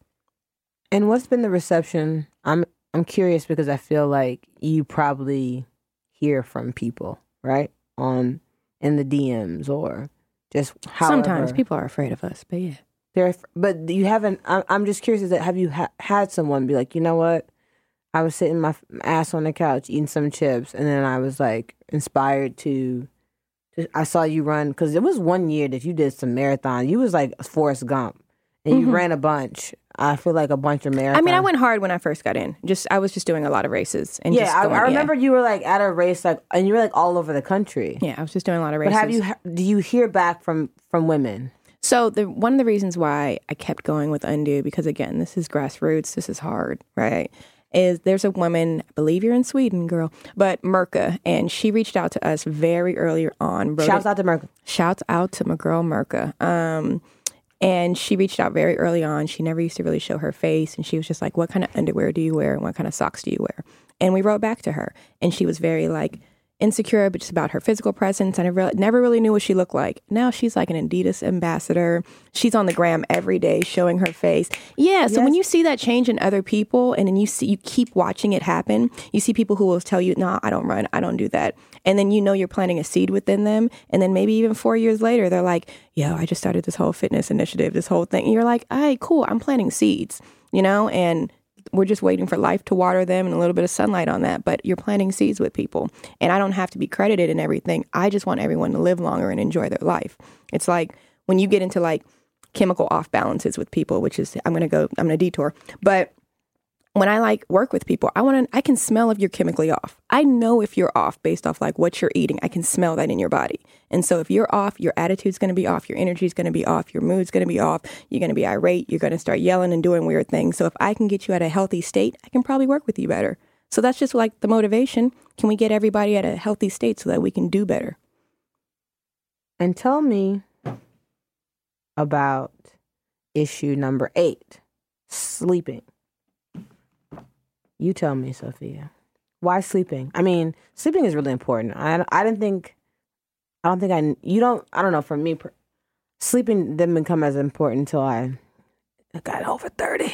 And 0.91 1.07
what's 1.07 1.27
been 1.27 1.41
the 1.43 1.49
reception? 1.49 2.27
I'm 2.43 2.65
I'm 2.93 3.05
curious 3.05 3.45
because 3.45 3.67
I 3.67 3.77
feel 3.77 4.07
like 4.07 4.47
you 4.59 4.83
probably 4.83 5.65
hear 6.11 6.43
from 6.43 6.71
people, 6.71 7.19
right? 7.43 7.71
On 7.97 8.39
in 8.83 8.95
the 8.97 9.05
DMs 9.05 9.69
or 9.69 10.09
just 10.51 10.73
however. 10.85 11.23
Sometimes 11.23 11.51
people 11.51 11.75
are 11.77 11.85
afraid 11.85 12.11
of 12.11 12.23
us, 12.23 12.43
but 12.47 12.59
yeah. 12.59 12.75
They're, 13.15 13.33
but 13.55 13.89
you 13.89 14.05
haven't. 14.05 14.39
I'm, 14.45 14.63
I'm 14.69 14.85
just 14.85 15.03
curious. 15.03 15.21
Is 15.23 15.29
that 15.29 15.41
have 15.41 15.55
you 15.57 15.69
ha- 15.69 15.91
had 15.99 16.31
someone 16.31 16.65
be 16.67 16.73
like, 16.75 16.95
you 16.95 17.01
know 17.01 17.15
what? 17.15 17.47
I 18.15 18.21
was 18.23 18.35
sitting 18.35 18.59
my 18.59 18.75
ass 19.03 19.33
on 19.35 19.43
the 19.43 19.53
couch 19.53 19.89
eating 19.89 20.07
some 20.07 20.31
chips, 20.31 20.73
and 20.73 20.85
then 20.87 21.03
I 21.03 21.19
was 21.19 21.39
like 21.39 21.75
inspired 21.89 22.57
to. 22.57 23.07
to 23.75 23.87
I 23.95 24.03
saw 24.03 24.23
you 24.23 24.41
run 24.43 24.69
because 24.69 24.95
it 24.95 25.03
was 25.03 25.19
one 25.19 25.49
year 25.51 25.67
that 25.67 25.83
you 25.85 25.93
did 25.93 26.13
some 26.13 26.33
marathon. 26.33 26.89
You 26.89 26.97
was 26.99 27.13
like 27.13 27.33
Forrest 27.43 27.85
Gump, 27.85 28.23
and 28.65 28.79
you 28.79 28.87
Mhm. 28.87 28.93
ran 28.93 29.11
a 29.11 29.17
bunch. 29.17 29.75
I 29.99 30.15
feel 30.15 30.33
like 30.33 30.49
a 30.49 30.57
bunch 30.57 30.85
of 30.85 30.93
marathons. 30.93 31.17
I 31.17 31.21
mean, 31.21 31.35
I 31.35 31.39
went 31.39 31.57
hard 31.57 31.81
when 31.81 31.91
I 31.91 31.97
first 31.99 32.23
got 32.23 32.35
in. 32.35 32.55
Just 32.65 32.87
I 32.89 32.99
was 32.99 33.11
just 33.11 33.27
doing 33.27 33.45
a 33.45 33.49
lot 33.49 33.63
of 33.65 33.71
races 33.71 34.19
and 34.23 34.33
yeah, 34.33 34.45
just 34.45 34.55
I, 34.55 34.63
going- 34.63 34.75
I 34.75 34.81
remember 34.81 35.13
you 35.13 35.31
were 35.31 35.41
like 35.41 35.63
at 35.65 35.81
a 35.81 35.91
race, 35.91 36.25
like, 36.25 36.39
and 36.53 36.67
you 36.67 36.73
were 36.73 36.79
like 36.79 36.95
all 36.95 37.17
over 37.17 37.31
the 37.33 37.41
country. 37.41 37.97
Yeah. 38.01 38.09
yeah, 38.09 38.15
I 38.17 38.21
was 38.21 38.33
just 38.33 38.45
doing 38.45 38.57
a 38.57 38.61
lot 38.61 38.73
of 38.73 38.79
races. 38.79 38.93
But 38.93 38.99
have 38.99 39.11
you? 39.11 39.53
Do 39.53 39.63
you 39.63 39.77
hear 39.77 40.07
back 40.07 40.43
from 40.43 40.69
from 40.89 41.07
women? 41.07 41.51
So 41.81 42.09
the 42.09 42.29
one 42.29 42.53
of 42.53 42.57
the 42.59 42.65
reasons 42.65 42.97
why 42.97 43.39
I 43.49 43.53
kept 43.55 43.83
going 43.83 44.09
with 44.09 44.23
Undo 44.23 44.63
because 44.63 44.85
again, 44.85 45.19
this 45.19 45.37
is 45.37 45.47
grassroots, 45.47 46.15
this 46.15 46.29
is 46.29 46.39
hard, 46.39 46.81
right? 46.95 47.29
Is 47.73 47.99
there's 48.01 48.23
a 48.23 48.29
woman, 48.31 48.83
I 48.87 48.91
believe 48.93 49.23
you're 49.23 49.33
in 49.33 49.43
Sweden, 49.43 49.87
girl, 49.87 50.13
but 50.37 50.61
Merca, 50.61 51.17
and 51.25 51.51
she 51.51 51.71
reached 51.71 51.97
out 51.97 52.11
to 52.11 52.25
us 52.25 52.43
very 52.43 52.95
early 52.97 53.29
on. 53.41 53.75
Shouts 53.79 54.05
out 54.05 54.15
to 54.17 54.23
Merkel. 54.23 54.47
shouts 54.63 55.01
out 55.09 55.31
to 55.33 55.47
my 55.47 55.55
girl 55.55 55.83
Merca. 55.83 56.39
Um, 56.41 57.01
and 57.63 57.97
she 57.97 58.17
reached 58.17 58.41
out 58.41 58.51
very 58.51 58.77
early 58.77 59.03
on. 59.05 59.25
She 59.25 59.41
never 59.41 59.61
used 59.61 59.77
to 59.77 59.83
really 59.83 59.99
show 59.99 60.17
her 60.17 60.33
face, 60.33 60.75
and 60.75 60.85
she 60.85 60.97
was 60.97 61.07
just 61.07 61.21
like, 61.21 61.37
"What 61.37 61.49
kind 61.49 61.63
of 61.63 61.73
underwear 61.75 62.11
do 62.11 62.19
you 62.19 62.35
wear, 62.35 62.53
and 62.53 62.61
what 62.61 62.75
kind 62.75 62.87
of 62.87 62.93
socks 62.93 63.23
do 63.23 63.31
you 63.31 63.37
wear?" 63.39 63.63
And 64.01 64.13
we 64.13 64.21
wrote 64.21 64.41
back 64.41 64.61
to 64.63 64.73
her, 64.73 64.93
and 65.21 65.33
she 65.33 65.45
was 65.45 65.59
very 65.59 65.87
like 65.87 66.19
insecure, 66.63 67.09
but 67.09 67.19
just 67.19 67.29
about 67.29 67.51
her 67.51 67.59
physical 67.59 67.91
presence. 67.91 68.39
And 68.39 68.47
I 68.47 68.51
re- 68.51 68.71
never 68.73 69.01
really 69.01 69.19
knew 69.19 69.33
what 69.33 69.41
she 69.41 69.53
looked 69.53 69.75
like. 69.75 70.01
Now 70.09 70.31
she's 70.31 70.55
like 70.55 70.69
an 70.69 70.89
Adidas 70.89 71.21
ambassador. 71.21 72.03
She's 72.31 72.55
on 72.55 72.65
the 72.65 72.73
gram 72.73 73.03
every 73.09 73.37
day, 73.37 73.61
showing 73.61 73.99
her 73.99 74.13
face. 74.13 74.49
Yeah. 74.77 75.07
So 75.07 75.21
when 75.21 75.33
you 75.33 75.43
see 75.43 75.61
that 75.63 75.77
change 75.77 76.07
in 76.07 76.17
other 76.19 76.41
people, 76.41 76.93
and 76.93 77.07
then 77.07 77.17
you 77.17 77.27
see 77.27 77.45
you 77.45 77.57
keep 77.57 77.93
watching 77.95 78.33
it 78.33 78.41
happen, 78.41 78.89
you 79.11 79.19
see 79.19 79.33
people 79.33 79.57
who 79.57 79.65
will 79.65 79.81
tell 79.81 80.01
you, 80.01 80.15
"No, 80.17 80.39
I 80.41 80.49
don't 80.49 80.65
run. 80.65 80.87
I 80.93 81.01
don't 81.01 81.17
do 81.17 81.27
that." 81.29 81.55
And 81.85 81.99
then 81.99 82.11
you 82.11 82.21
know 82.21 82.33
you're 82.33 82.47
planting 82.47 82.79
a 82.79 82.83
seed 82.83 83.09
within 83.09 83.43
them. 83.43 83.69
And 83.89 84.01
then 84.01 84.13
maybe 84.13 84.33
even 84.33 84.53
four 84.53 84.77
years 84.77 85.01
later, 85.01 85.29
they're 85.29 85.41
like, 85.41 85.69
"Yo, 85.95 86.15
I 86.15 86.25
just 86.25 86.39
started 86.41 86.63
this 86.63 86.75
whole 86.75 86.93
fitness 86.93 87.29
initiative, 87.29 87.73
this 87.73 87.87
whole 87.87 88.05
thing." 88.05 88.23
And 88.23 88.33
you're 88.33 88.45
like, 88.45 88.65
"Hey, 88.71 88.97
cool. 88.99 89.25
I'm 89.27 89.39
planting 89.39 89.69
seeds." 89.69 90.21
You 90.53 90.61
know, 90.61 90.87
and 90.89 91.31
we're 91.73 91.85
just 91.85 92.01
waiting 92.01 92.27
for 92.27 92.37
life 92.37 92.63
to 92.65 92.75
water 92.75 93.03
them 93.03 93.25
and 93.25 93.35
a 93.35 93.37
little 93.37 93.53
bit 93.53 93.63
of 93.63 93.69
sunlight 93.69 94.07
on 94.07 94.21
that. 94.21 94.45
But 94.45 94.63
you're 94.63 94.77
planting 94.77 95.11
seeds 95.11 95.39
with 95.39 95.53
people. 95.53 95.89
And 96.21 96.31
I 96.31 96.37
don't 96.37 96.51
have 96.53 96.69
to 96.71 96.77
be 96.77 96.87
credited 96.87 97.29
in 97.29 97.39
everything. 97.39 97.85
I 97.93 98.09
just 98.09 98.25
want 98.25 98.39
everyone 98.39 98.71
to 98.71 98.79
live 98.79 98.99
longer 98.99 99.31
and 99.31 99.39
enjoy 99.39 99.69
their 99.69 99.79
life. 99.81 100.17
It's 100.53 100.67
like 100.67 100.95
when 101.25 101.39
you 101.39 101.47
get 101.47 101.61
into 101.61 101.79
like 101.79 102.03
chemical 102.53 102.87
off 102.91 103.09
balances 103.11 103.57
with 103.57 103.71
people, 103.71 104.01
which 104.01 104.19
is, 104.19 104.37
I'm 104.45 104.53
going 104.53 104.61
to 104.61 104.67
go, 104.67 104.87
I'm 104.97 105.07
going 105.07 105.17
to 105.17 105.17
detour. 105.17 105.53
But 105.81 106.13
when 106.93 107.09
I 107.09 107.19
like 107.19 107.43
work 107.49 107.73
with 107.73 107.87
people, 107.87 108.11
I 108.15 108.21
want 108.21 108.49
to, 108.49 108.55
I 108.55 108.61
can 108.61 108.77
smell 108.77 109.09
if 109.09 109.17
you're 109.17 109.29
chemically 109.29 109.71
off. 109.71 109.99
I 110.11 110.23
know 110.23 110.61
if 110.61 110.77
you're 110.77 110.91
off 110.95 111.21
based 111.23 111.47
off 111.47 111.59
like 111.59 111.79
what 111.79 112.01
you're 112.01 112.11
eating. 112.13 112.37
I 112.43 112.47
can 112.47 112.61
smell 112.61 112.95
that 112.97 113.09
in 113.09 113.17
your 113.17 113.29
body. 113.29 113.59
And 113.89 114.05
so 114.05 114.19
if 114.19 114.29
you're 114.29 114.53
off, 114.53 114.79
your 114.79 114.93
attitude's 114.95 115.39
going 115.39 115.49
to 115.49 115.55
be 115.55 115.65
off, 115.65 115.89
your 115.89 115.97
energy's 115.97 116.35
going 116.35 116.45
to 116.45 116.51
be 116.51 116.65
off, 116.65 116.93
your 116.93 117.01
mood's 117.01 117.31
going 117.31 117.43
to 117.43 117.47
be 117.47 117.59
off, 117.59 117.81
you're 118.09 118.19
going 118.19 118.29
to 118.29 118.35
be 118.35 118.45
irate, 118.45 118.89
you're 118.89 118.99
going 118.99 119.11
to 119.11 119.19
start 119.19 119.39
yelling 119.39 119.73
and 119.73 119.81
doing 119.81 120.05
weird 120.05 120.27
things. 120.27 120.55
So 120.55 120.65
if 120.65 120.73
I 120.79 120.93
can 120.93 121.07
get 121.07 121.27
you 121.27 121.33
at 121.33 121.41
a 121.41 121.49
healthy 121.49 121.81
state, 121.81 122.15
I 122.23 122.29
can 122.29 122.43
probably 122.43 122.67
work 122.67 122.85
with 122.85 122.99
you 122.99 123.07
better. 123.07 123.37
So 123.71 123.81
that's 123.81 123.97
just 123.97 124.13
like 124.13 124.39
the 124.41 124.47
motivation. 124.47 125.11
Can 125.37 125.49
we 125.49 125.55
get 125.55 125.71
everybody 125.71 126.15
at 126.15 126.25
a 126.25 126.35
healthy 126.35 126.69
state 126.69 126.99
so 126.99 127.09
that 127.09 127.23
we 127.23 127.31
can 127.31 127.49
do 127.49 127.65
better? 127.65 127.97
And 129.59 129.75
tell 129.75 130.01
me 130.01 130.43
about 131.97 132.51
issue 133.33 133.75
number 133.75 134.11
eight 134.15 134.59
sleeping. 135.09 135.81
You 137.83 137.91
tell 137.91 138.15
me, 138.15 138.31
Sophia. 138.31 138.91
Why 139.41 139.59
sleeping? 139.59 140.09
I 140.15 140.21
mean, 140.21 140.55
sleeping 140.73 141.03
is 141.03 141.15
really 141.15 141.33
important. 141.33 141.75
I, 141.75 142.05
I 142.13 142.23
didn't 142.23 142.39
think, 142.39 142.77
I 143.61 143.67
don't 143.67 143.81
think 143.81 143.91
I, 143.91 144.15
you 144.25 144.39
don't, 144.39 144.65
I 144.71 144.81
don't 144.81 144.93
know, 144.93 145.01
for 145.01 145.17
me, 145.17 145.35
per- 145.35 145.51
sleeping 146.21 146.77
didn't 146.77 146.95
become 146.95 147.25
as 147.25 147.35
important 147.35 147.79
until 147.79 147.99
I 147.99 148.37
got 149.25 149.43
over 149.45 149.67
30. 149.67 150.13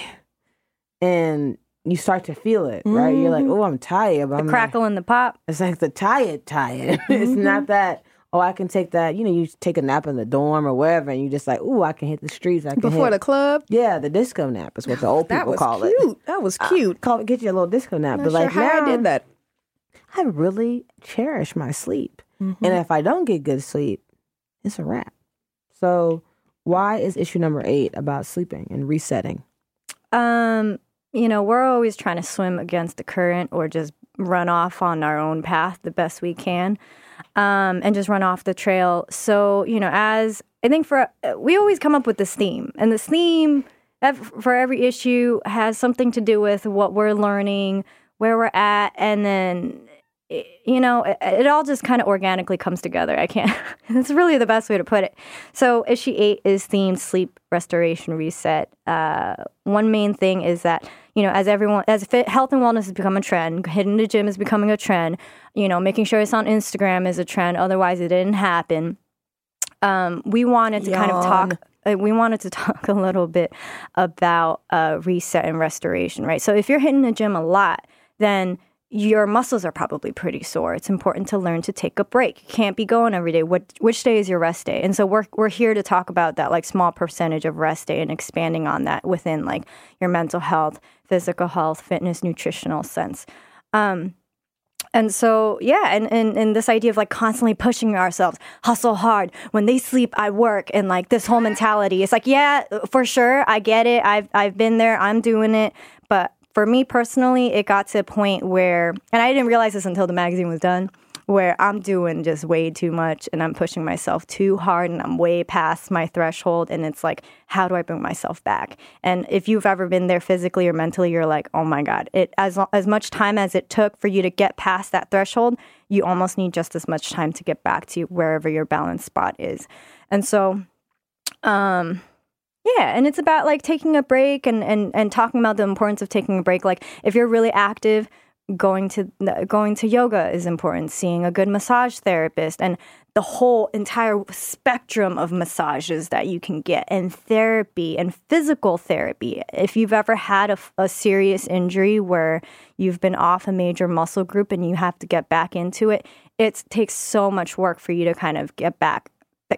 And 1.00 1.60
you 1.86 1.96
start 1.96 2.24
to 2.24 2.34
feel 2.34 2.66
it, 2.66 2.82
right? 2.86 3.16
You're 3.16 3.30
like, 3.30 3.44
mm-hmm. 3.44 3.54
oh, 3.54 3.62
I'm 3.62 3.78
tired. 3.78 4.30
But 4.30 4.38
The 4.38 4.40
I'm 4.40 4.48
like- 4.48 4.52
crackle 4.52 4.86
in 4.86 4.96
the 4.96 5.04
pop. 5.04 5.40
it's 5.48 5.60
like 5.60 5.78
the 5.78 5.90
tired, 5.90 6.48
tired. 6.48 7.00
it's 7.10 7.30
not 7.30 7.64
mm-hmm. 7.64 7.66
that. 7.68 8.04
Oh, 8.32 8.40
I 8.40 8.52
can 8.54 8.68
take 8.68 8.92
that. 8.92 9.16
You 9.16 9.24
know, 9.24 9.32
you 9.32 9.48
take 9.60 9.78
a 9.78 9.82
nap 9.82 10.06
in 10.06 10.16
the 10.16 10.26
dorm 10.26 10.68
or 10.68 10.74
wherever, 10.76 11.10
and 11.10 11.22
you 11.24 11.30
just 11.30 11.48
like, 11.48 11.60
ooh, 11.62 11.82
I 11.82 11.94
can 11.94 12.08
hit 12.08 12.22
the 12.22 12.30
streets. 12.30 12.66
I 12.66 12.72
can 12.72 12.80
Before 12.82 13.06
hit. 13.06 13.12
the 13.12 13.20
club, 13.20 13.64
yeah, 13.70 13.98
the 13.98 14.10
disco 14.10 14.50
nap 14.50 14.78
is 14.78 14.86
what 14.88 15.00
the 15.00 15.08
old 15.08 15.28
people 15.30 15.56
call 15.56 15.80
cute. 15.82 15.94
it. 16.00 16.26
That 16.28 16.44
was 16.44 16.58
cute. 16.58 17.02
call 17.02 17.20
it, 17.20 17.26
get 17.26 17.42
you 17.42 17.50
a 17.50 17.54
little 17.54 17.66
disco 17.68 17.98
nap. 17.98 18.18
Not 18.20 18.26
but 18.26 18.34
like 18.34 18.52
sure 18.52 18.62
how 18.62 18.80
now, 18.80 18.86
I 18.86 18.90
did 18.92 19.04
that. 19.06 19.26
I 20.16 20.22
really 20.24 20.86
cherish 21.02 21.56
my 21.56 21.72
sleep, 21.72 22.22
Mm-hmm. 22.42 22.64
and 22.64 22.74
if 22.76 22.90
I 22.92 23.02
don't 23.02 23.26
get 23.26 23.44
good 23.44 23.62
sleep, 23.64 24.02
it's 24.64 24.80
a 24.80 24.84
wrap. 24.86 25.14
So, 25.78 26.22
why 26.64 26.98
is 26.98 27.18
issue 27.18 27.40
number 27.40 27.62
eight 27.66 27.92
about 27.98 28.26
sleeping 28.26 28.68
and 28.70 28.88
resetting? 28.88 29.44
Um, 30.12 30.80
you 31.14 31.28
know, 31.28 31.44
we're 31.44 31.64
always 31.64 31.96
trying 31.96 32.16
to 32.18 32.24
swim 32.24 32.60
against 32.60 32.98
the 32.98 33.04
current 33.04 33.50
or 33.52 33.68
just 33.68 33.94
run 34.18 34.50
off 34.50 34.82
on 34.82 35.04
our 35.04 35.18
own 35.18 35.42
path 35.42 35.80
the 35.84 35.92
best 35.92 36.22
we 36.22 36.34
can. 36.34 36.78
Um, 37.36 37.82
and 37.84 37.96
just 37.96 38.10
run 38.10 38.24
off 38.24 38.44
the 38.44 38.54
trail. 38.54 39.06
So, 39.10 39.64
you 39.66 39.80
know, 39.80 39.90
as 39.92 40.44
I 40.64 40.68
think 40.68 40.86
for 40.86 41.10
we 41.38 41.58
always 41.58 41.80
come 41.80 41.96
up 41.96 42.06
with 42.06 42.18
this 42.18 42.36
theme, 42.36 42.72
and 42.78 42.92
this 42.92 43.06
theme 43.06 43.64
for 44.42 44.56
every 44.56 44.84
issue 44.84 45.40
has 45.46 45.78
something 45.78 46.12
to 46.12 46.22
do 46.22 46.40
with 46.40 46.66
what 46.66 46.94
we're 46.94 47.14
learning, 47.14 47.84
where 48.18 48.38
we're 48.38 48.52
at, 48.54 48.94
and 48.96 49.26
then 49.26 49.80
it- 50.30 50.46
you 50.66 50.80
know, 50.80 51.04
it, 51.04 51.18
it 51.22 51.48
all 51.48 51.64
just 51.64 51.84
kind 51.84 52.02
of 52.02 52.08
organically 52.08 52.58
comes 52.58 52.82
together. 52.82 53.18
I 53.20 53.28
can't. 53.28 53.52
It's 53.92 54.12
really 54.12 54.38
the 54.38 54.46
best 54.46 54.70
way 54.70 54.78
to 54.78 54.84
put 54.84 55.04
it. 55.04 55.16
So, 55.52 55.84
issue 55.88 56.14
eight 56.16 56.42
is 56.46 56.68
themed 56.68 57.00
sleep 57.00 57.40
restoration 57.52 58.14
reset. 58.14 58.72
Uh, 58.86 59.36
one 59.64 59.90
main 59.90 60.14
thing 60.14 60.44
is 60.44 60.62
that 60.62 60.88
you 61.16 61.24
know, 61.24 61.32
as 61.32 61.48
everyone, 61.48 61.84
as 61.88 62.06
fit, 62.06 62.30
health 62.30 62.54
and 62.54 62.62
wellness 62.62 62.84
has 62.86 62.94
become 62.94 63.18
a 63.18 63.22
trend, 63.22 63.66
hitting 63.66 63.98
the 63.98 64.06
gym 64.08 64.28
is 64.28 64.38
becoming 64.38 64.70
a 64.70 64.78
trend. 64.78 65.18
You 65.56 65.68
know, 65.68 65.80
making 65.80 66.06
sure 66.06 66.20
it's 66.22 66.34
on 66.34 66.46
Instagram 66.46 67.08
is 67.08 67.18
a 67.18 67.26
trend. 67.26 67.58
Otherwise, 67.58 68.00
it 68.00 68.10
didn't 68.10 68.34
happen. 68.34 68.98
Um, 69.82 70.22
we 70.26 70.46
wanted 70.46 70.84
to 70.86 70.92
kind 70.92 71.12
of 71.12 71.24
talk. 71.24 71.54
Uh, 71.86 71.98
we 71.98 72.12
wanted 72.12 72.42
to 72.42 72.50
talk 72.62 72.88
a 72.88 72.94
little 72.94 73.28
bit 73.28 73.52
about 73.96 74.62
uh, 74.70 75.00
reset 75.04 75.46
and 75.46 75.58
restoration, 75.58 76.26
right? 76.26 76.42
So, 76.42 76.54
if 76.54 76.70
you're 76.70 76.80
hitting 76.80 77.02
the 77.02 77.12
gym 77.12 77.36
a 77.36 77.44
lot, 77.44 77.88
then 78.20 78.60
your 78.92 79.28
muscles 79.28 79.64
are 79.64 79.72
probably 79.72 80.12
pretty 80.12 80.42
sore. 80.42 80.74
It's 80.74 80.90
important 80.90 81.28
to 81.28 81.38
learn 81.38 81.62
to 81.64 81.72
take 81.72 82.00
a 82.00 82.04
break. 82.04 82.42
You 82.42 82.54
can't 82.54 82.76
be 82.76 82.86
going 82.86 83.14
every 83.14 83.32
day. 83.32 83.44
What 83.44 83.74
which 83.80 84.04
day 84.04 84.18
is 84.18 84.28
your 84.28 84.40
rest 84.40 84.66
day? 84.66 84.82
And 84.82 84.96
so 84.96 85.06
we're 85.06 85.26
we're 85.38 85.50
here 85.50 85.76
to 85.76 85.84
talk 85.84 86.10
about 86.10 86.38
that 86.38 86.50
like 86.50 86.66
small 86.66 86.92
percentage 86.92 87.46
of 87.46 87.58
rest 87.58 87.88
day 87.88 88.02
and 88.02 88.12
expanding 88.12 88.68
on 88.68 88.86
that 88.86 89.06
within 89.06 89.46
like 89.46 89.66
your 90.02 90.10
mental 90.10 90.40
health, 90.40 90.80
physical 91.08 91.48
health, 91.48 91.82
fitness, 91.82 92.24
nutritional 92.24 92.82
sense. 92.82 93.28
Um 93.74 94.16
and 94.92 95.14
so 95.14 95.60
yeah, 95.62 95.90
and, 95.90 96.12
and 96.12 96.36
and 96.36 96.56
this 96.56 96.68
idea 96.68 96.90
of 96.90 96.98
like 96.98 97.12
constantly 97.12 97.54
pushing 97.54 97.96
ourselves, 97.96 98.40
hustle 98.64 98.96
hard. 98.96 99.32
When 99.52 99.68
they 99.68 99.78
sleep, 99.78 100.16
I 100.18 100.32
work 100.32 100.72
and 100.74 100.88
like 100.88 101.10
this 101.10 101.28
whole 101.28 101.42
mentality. 101.42 102.02
It's 102.02 102.12
like, 102.12 102.26
yeah, 102.26 102.64
for 102.90 103.06
sure, 103.06 103.48
I 103.48 103.60
get 103.60 103.86
it. 103.86 104.04
I've 104.04 104.30
I've 104.34 104.58
been 104.58 104.80
there, 104.80 105.00
I'm 105.00 105.22
doing 105.22 105.54
it. 105.54 105.74
For 106.54 106.66
me 106.66 106.84
personally, 106.84 107.54
it 107.54 107.66
got 107.66 107.88
to 107.90 108.00
a 108.00 108.04
point 108.04 108.44
where 108.44 108.96
and 109.12 109.22
I 109.22 109.32
didn't 109.32 109.48
realize 109.48 109.74
this 109.74 109.86
until 109.86 110.08
the 110.08 110.14
magazine 110.14 110.48
was 110.48 110.60
done, 110.60 110.90
where 111.30 111.56
I'm 111.62 111.80
doing 111.80 112.24
just 112.24 112.44
way 112.44 112.72
too 112.72 112.92
much 112.92 113.30
and 113.32 113.44
I'm 113.44 113.54
pushing 113.54 113.86
myself 113.86 114.26
too 114.26 114.58
hard 114.58 114.90
and 114.90 115.00
I'm 115.00 115.20
way 115.20 115.44
past 115.44 115.92
my 115.92 116.08
threshold. 116.08 116.72
And 116.72 116.84
it's 116.84 117.04
like, 117.04 117.22
how 117.46 117.68
do 117.68 117.76
I 117.76 117.84
bring 117.84 118.02
myself 118.02 118.44
back? 118.44 118.80
And 119.04 119.28
if 119.30 119.48
you've 119.48 119.68
ever 119.68 119.88
been 119.88 120.08
there 120.08 120.20
physically 120.20 120.68
or 120.68 120.74
mentally, 120.74 121.12
you're 121.12 121.28
like, 121.28 121.48
oh 121.54 121.64
my 121.64 121.84
God, 121.84 122.10
it 122.14 122.34
as, 122.40 122.58
as 122.74 122.88
much 122.88 123.12
time 123.12 123.38
as 123.38 123.54
it 123.54 123.70
took 123.70 123.96
for 123.98 124.08
you 124.08 124.24
to 124.24 124.32
get 124.32 124.58
past 124.58 124.92
that 124.92 125.12
threshold, 125.12 125.56
you 125.88 126.04
almost 126.04 126.36
need 126.36 126.52
just 126.52 126.76
as 126.76 126.88
much 126.88 127.12
time 127.12 127.32
to 127.34 127.44
get 127.44 127.64
back 127.64 127.86
to 127.88 128.06
wherever 128.06 128.50
your 128.50 128.66
balance 128.66 129.06
spot 129.06 129.36
is. 129.38 129.68
And 130.10 130.26
so, 130.26 130.64
um, 131.44 132.02
yeah, 132.78 132.96
and 132.96 133.08
it's 133.08 133.18
about 133.18 133.46
like 133.46 133.62
taking 133.62 133.96
a 133.96 134.04
break 134.04 134.46
and, 134.46 134.64
and, 134.64 134.92
and 134.96 135.12
talking 135.12 135.40
about 135.40 135.58
the 135.58 135.64
importance 135.64 136.02
of 136.02 136.10
taking 136.10 136.40
a 136.40 136.44
break. 136.44 136.66
Like 136.66 136.84
if 137.04 137.16
you're 137.16 137.28
really 137.28 137.52
active, 137.52 138.10
going 138.56 138.90
to 138.90 139.12
going 139.48 139.76
to 139.76 139.88
yoga 139.88 140.30
is 140.32 140.46
important 140.46 140.92
seeing 140.92 141.24
a 141.24 141.32
good 141.32 141.48
massage 141.48 142.00
therapist 142.00 142.62
and 142.62 142.78
the 143.14 143.22
whole 143.22 143.68
entire 143.74 144.24
spectrum 144.32 145.18
of 145.18 145.32
massages 145.32 146.10
that 146.10 146.28
you 146.28 146.40
can 146.40 146.62
get 146.62 146.86
and 146.88 147.14
therapy 147.14 147.98
and 147.98 148.16
physical 148.28 148.78
therapy 148.78 149.42
if 149.54 149.76
you've 149.78 149.94
ever 149.94 150.16
had 150.16 150.50
a, 150.50 150.58
a 150.78 150.90
serious 150.90 151.46
injury 151.48 152.00
where 152.00 152.42
you've 152.78 153.00
been 153.00 153.16
off 153.16 153.48
a 153.48 153.52
major 153.52 153.88
muscle 153.88 154.24
group 154.24 154.52
and 154.52 154.68
you 154.68 154.76
have 154.76 154.98
to 154.98 155.06
get 155.06 155.30
back 155.30 155.56
into 155.56 155.90
it 155.90 156.06
it 156.38 156.64
takes 156.70 156.94
so 156.94 157.30
much 157.30 157.58
work 157.58 157.80
for 157.80 157.92
you 157.92 158.06
to 158.06 158.14
kind 158.16 158.38
of 158.38 158.56
get 158.56 158.80
back 158.80 159.12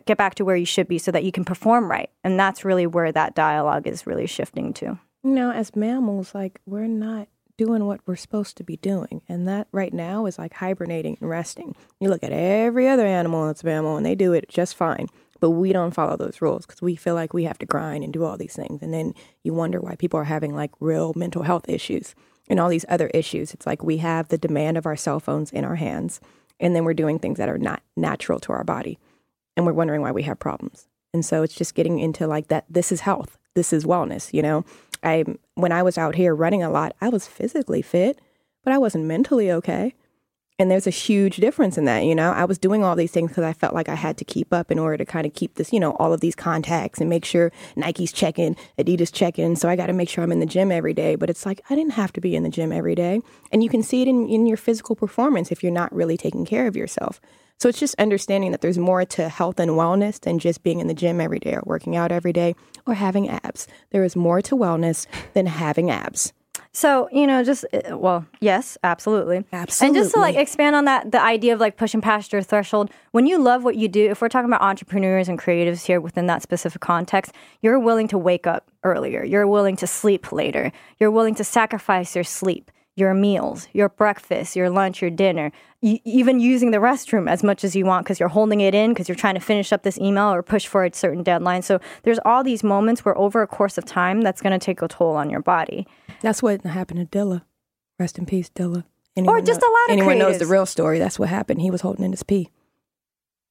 get 0.06 0.18
back 0.18 0.36
to 0.36 0.46
where 0.46 0.56
you 0.56 0.66
should 0.66 0.88
be 0.88 0.98
so 0.98 1.12
that 1.12 1.24
you 1.24 1.32
can 1.32 1.46
perform 1.46 1.90
right 1.90 2.10
and 2.24 2.40
that's 2.40 2.66
really 2.66 2.88
where 2.88 3.12
that 3.12 3.36
dialogue 3.36 3.88
is 3.88 4.08
really 4.08 4.28
shifting 4.28 4.74
to 4.74 4.98
you 5.24 5.32
know 5.32 5.52
as 5.52 5.76
mammals 5.76 6.34
like 6.34 6.60
we're 6.66 6.88
not 6.88 7.28
doing 7.58 7.86
what 7.86 8.02
we're 8.08 8.16
supposed 8.16 8.58
to 8.58 8.64
be 8.64 8.78
doing. 8.78 9.22
And 9.30 9.48
that 9.48 9.68
right 9.72 9.94
now 9.94 10.26
is 10.26 10.40
like 10.40 10.56
hibernating 10.56 11.16
and 11.22 11.30
resting. 11.30 11.76
You 12.00 12.10
look 12.10 12.24
at 12.24 12.32
every 12.32 12.88
other 12.88 13.06
animal 13.06 13.46
that's 13.46 13.62
a 13.62 13.68
mammal 13.68 13.98
and 13.98 14.06
they 14.06 14.16
do 14.16 14.34
it 14.34 14.50
just 14.50 14.76
fine. 14.76 15.06
But 15.40 15.52
we 15.52 15.72
don't 15.72 15.94
follow 15.94 16.18
those 16.18 16.42
rules 16.42 16.66
because 16.66 16.82
we 16.82 16.96
feel 16.96 17.14
like 17.14 17.36
we 17.36 17.44
have 17.44 17.60
to 17.60 17.68
grind 17.68 18.04
and 18.04 18.12
do 18.12 18.24
all 18.24 18.36
these 18.36 18.56
things. 18.56 18.82
And 18.82 18.92
then 18.92 19.14
you 19.44 19.54
wonder 19.54 19.80
why 19.80 19.96
people 19.96 20.20
are 20.20 20.24
having 20.24 20.56
like 20.56 20.72
real 20.80 21.14
mental 21.16 21.44
health 21.44 21.70
issues 21.70 22.16
and 22.48 22.60
all 22.60 22.70
these 22.70 22.86
other 22.90 23.10
issues. 23.10 23.54
It's 23.54 23.68
like 23.68 23.84
we 23.84 23.98
have 23.98 24.30
the 24.30 24.40
demand 24.40 24.80
of 24.80 24.88
our 24.88 24.96
cell 24.96 25.20
phones 25.20 25.52
in 25.52 25.64
our 25.64 25.76
hands, 25.76 26.20
and 26.60 26.76
then 26.76 26.84
we're 26.84 26.96
doing 26.96 27.20
things 27.20 27.38
that 27.38 27.50
are 27.50 27.60
not 27.60 27.84
natural 27.96 28.40
to 28.40 28.54
our 28.54 28.64
body. 28.64 29.00
And 29.56 29.66
we're 29.66 29.74
wondering 29.74 30.02
why 30.02 30.12
we 30.12 30.24
have 30.24 30.40
problems. 30.40 30.88
And 31.14 31.26
so 31.26 31.44
it's 31.44 31.56
just 31.56 31.76
getting 31.76 32.00
into 32.00 32.28
like 32.28 32.48
that 32.48 32.66
this 32.70 32.92
is 32.92 33.02
health, 33.02 33.38
this 33.54 33.74
is 33.74 33.86
wellness, 33.86 34.34
you 34.34 34.42
know? 34.42 34.64
I 35.04 35.26
when 35.56 35.72
I 35.72 35.84
was 35.84 35.98
out 35.98 36.16
here 36.16 36.34
running 36.36 36.64
a 36.64 36.70
lot, 36.70 36.96
I 37.02 37.10
was 37.10 37.28
physically 37.28 37.82
fit, 37.82 38.20
but 38.64 38.74
I 38.74 38.78
wasn't 38.78 39.06
mentally 39.06 39.52
okay. 39.52 39.94
And 40.62 40.70
there's 40.70 40.86
a 40.86 40.92
huge 40.92 41.38
difference 41.38 41.76
in 41.76 41.86
that, 41.86 42.06
you 42.06 42.14
know. 42.14 42.32
I 42.34 42.46
was 42.46 42.60
doing 42.60 42.84
all 42.84 42.96
these 42.96 43.10
things 43.10 43.32
because 43.32 43.44
I 43.44 43.52
felt 43.52 43.74
like 43.74 43.90
I 43.90 43.96
had 43.96 44.16
to 44.18 44.24
keep 44.24 44.54
up 44.54 44.70
in 44.70 44.78
order 44.78 44.96
to 44.96 45.06
kind 45.06 45.26
of 45.26 45.34
keep 45.34 45.56
this, 45.56 45.74
you 45.74 45.80
know, 45.80 45.94
all 45.94 46.14
of 46.14 46.22
these 46.22 46.36
contacts 46.36 47.02
and 47.02 47.10
make 47.10 47.26
sure 47.26 47.52
Nike's 47.76 48.12
checking, 48.12 48.56
Adidas 48.78 49.12
checking. 49.12 49.56
So 49.56 49.68
I 49.68 49.76
got 49.76 49.88
to 49.88 49.94
make 49.94 50.08
sure 50.08 50.24
I'm 50.24 50.32
in 50.32 50.40
the 50.40 50.46
gym 50.46 50.72
every 50.72 50.94
day. 50.94 51.16
But 51.16 51.32
it's 51.32 51.48
like 51.48 51.62
I 51.72 51.76
didn't 51.76 51.94
have 51.94 52.14
to 52.14 52.22
be 52.22 52.36
in 52.36 52.44
the 52.44 52.50
gym 52.50 52.72
every 52.72 52.94
day, 52.94 53.22
and 53.52 53.64
you 53.64 53.70
can 53.70 53.82
see 53.82 54.04
it 54.04 54.08
in, 54.08 54.30
in 54.30 54.46
your 54.46 54.56
physical 54.56 54.96
performance 54.96 55.52
if 55.52 55.64
you're 55.64 55.72
not 55.72 55.92
really 55.96 56.16
taking 56.16 56.46
care 56.46 56.68
of 56.68 56.76
yourself. 56.76 57.20
So 57.58 57.68
it's 57.68 57.80
just 57.80 57.96
understanding 57.98 58.52
that 58.52 58.62
there's 58.62 58.78
more 58.78 59.04
to 59.04 59.30
health 59.30 59.60
and 59.60 59.72
wellness 59.72 60.20
than 60.20 60.38
just 60.38 60.62
being 60.62 60.80
in 60.80 60.86
the 60.86 60.94
gym 60.94 61.20
every 61.20 61.40
day 61.40 61.56
or 61.56 61.64
working 61.66 61.96
out 61.96 62.12
every 62.12 62.34
day 62.34 62.54
or 62.86 62.94
having 62.94 63.30
abs. 63.30 63.68
There 63.90 64.04
is 64.04 64.16
more 64.16 64.44
to 64.44 64.56
wellness 64.56 65.08
than 65.34 65.48
having 65.48 65.90
abs. 65.90 66.34
So, 66.74 67.10
you 67.12 67.28
know, 67.28 67.44
just, 67.44 67.66
uh, 67.74 67.98
well, 67.98 68.26
yes, 68.40 68.78
absolutely. 68.84 69.44
Absolutely. 69.52 69.88
And 70.00 70.04
just 70.06 70.14
to 70.16 70.22
like 70.22 70.36
expand 70.36 70.76
on 70.76 70.86
that, 70.86 71.12
the 71.12 71.22
idea 71.22 71.54
of 71.54 71.60
like 71.60 71.76
pushing 71.76 72.00
past 72.00 72.32
your 72.32 72.42
threshold, 72.42 72.92
when 73.12 73.26
you 73.26 73.40
love 73.40 73.64
what 73.64 73.76
you 73.76 73.90
do, 73.90 74.10
if 74.10 74.22
we're 74.22 74.30
talking 74.30 74.50
about 74.50 74.62
entrepreneurs 74.62 75.28
and 75.28 75.38
creatives 75.38 75.86
here 75.86 76.00
within 76.00 76.28
that 76.28 76.42
specific 76.42 76.82
context, 76.82 77.34
you're 77.62 77.80
willing 77.80 78.08
to 78.08 78.18
wake 78.18 78.48
up 78.48 78.72
earlier. 78.84 79.24
You're 79.24 79.48
willing 79.48 79.76
to 79.78 79.88
sleep 79.88 80.32
later. 80.32 80.72
You're 80.98 81.12
willing 81.12 81.36
to 81.36 81.44
sacrifice 81.44 82.16
your 82.16 82.24
sleep 82.24 82.72
your 82.96 83.14
meals, 83.14 83.68
your 83.74 83.90
breakfast, 83.90 84.56
your 84.56 84.70
lunch, 84.70 85.02
your 85.02 85.10
dinner, 85.10 85.52
y- 85.82 86.02
even 86.04 86.40
using 86.40 86.72
the 86.72 86.78
restroom 86.78 87.30
as 87.30 87.42
much 87.42 87.64
as 87.64 87.76
you 87.76 87.86
want 87.86 88.06
because 88.06 88.20
you're 88.20 88.30
holding 88.30 88.60
it 88.60 88.76
in 88.76 88.92
because 88.92 89.08
you're 89.08 89.16
trying 89.16 89.34
to 89.34 89.40
finish 89.40 89.72
up 89.72 89.84
this 89.84 89.98
email 89.98 90.32
or 90.34 90.44
push 90.44 90.68
for 90.68 90.84
a 90.84 90.94
certain 90.94 91.24
deadline. 91.24 91.62
So 91.62 91.80
there's 92.04 92.20
all 92.26 92.44
these 92.44 92.64
moments 92.64 93.06
where 93.06 93.18
over 93.18 93.42
a 93.42 93.48
course 93.48 93.78
of 93.78 93.86
time, 93.86 94.22
that's 94.22 94.42
going 94.42 94.58
to 94.58 94.64
take 94.64 94.82
a 94.82 94.88
toll 94.88 95.16
on 95.16 95.30
your 95.30 95.42
body. 95.42 95.88
That's 96.22 96.42
what 96.42 96.62
happened 96.62 97.00
to 97.00 97.18
Dilla. 97.18 97.44
Rest 98.00 98.18
in 98.18 98.26
peace, 98.26 98.50
Dilla. 98.50 98.84
or 99.18 99.42
just 99.42 99.62
know, 99.62 99.68
a 99.68 99.72
lot 99.72 99.84
of 99.84 99.88
people. 99.88 99.92
anyone 99.92 100.16
creatives. 100.16 100.20
knows 100.20 100.40
the 100.40 100.46
real 100.48 100.66
story. 100.66 101.00
That's 101.00 101.20
what 101.20 101.30
happened. 101.30 101.62
He 101.62 101.72
was 101.72 101.82
holding 101.82 102.06
in 102.06 102.12
his 102.12 102.24
pee. 102.24 102.50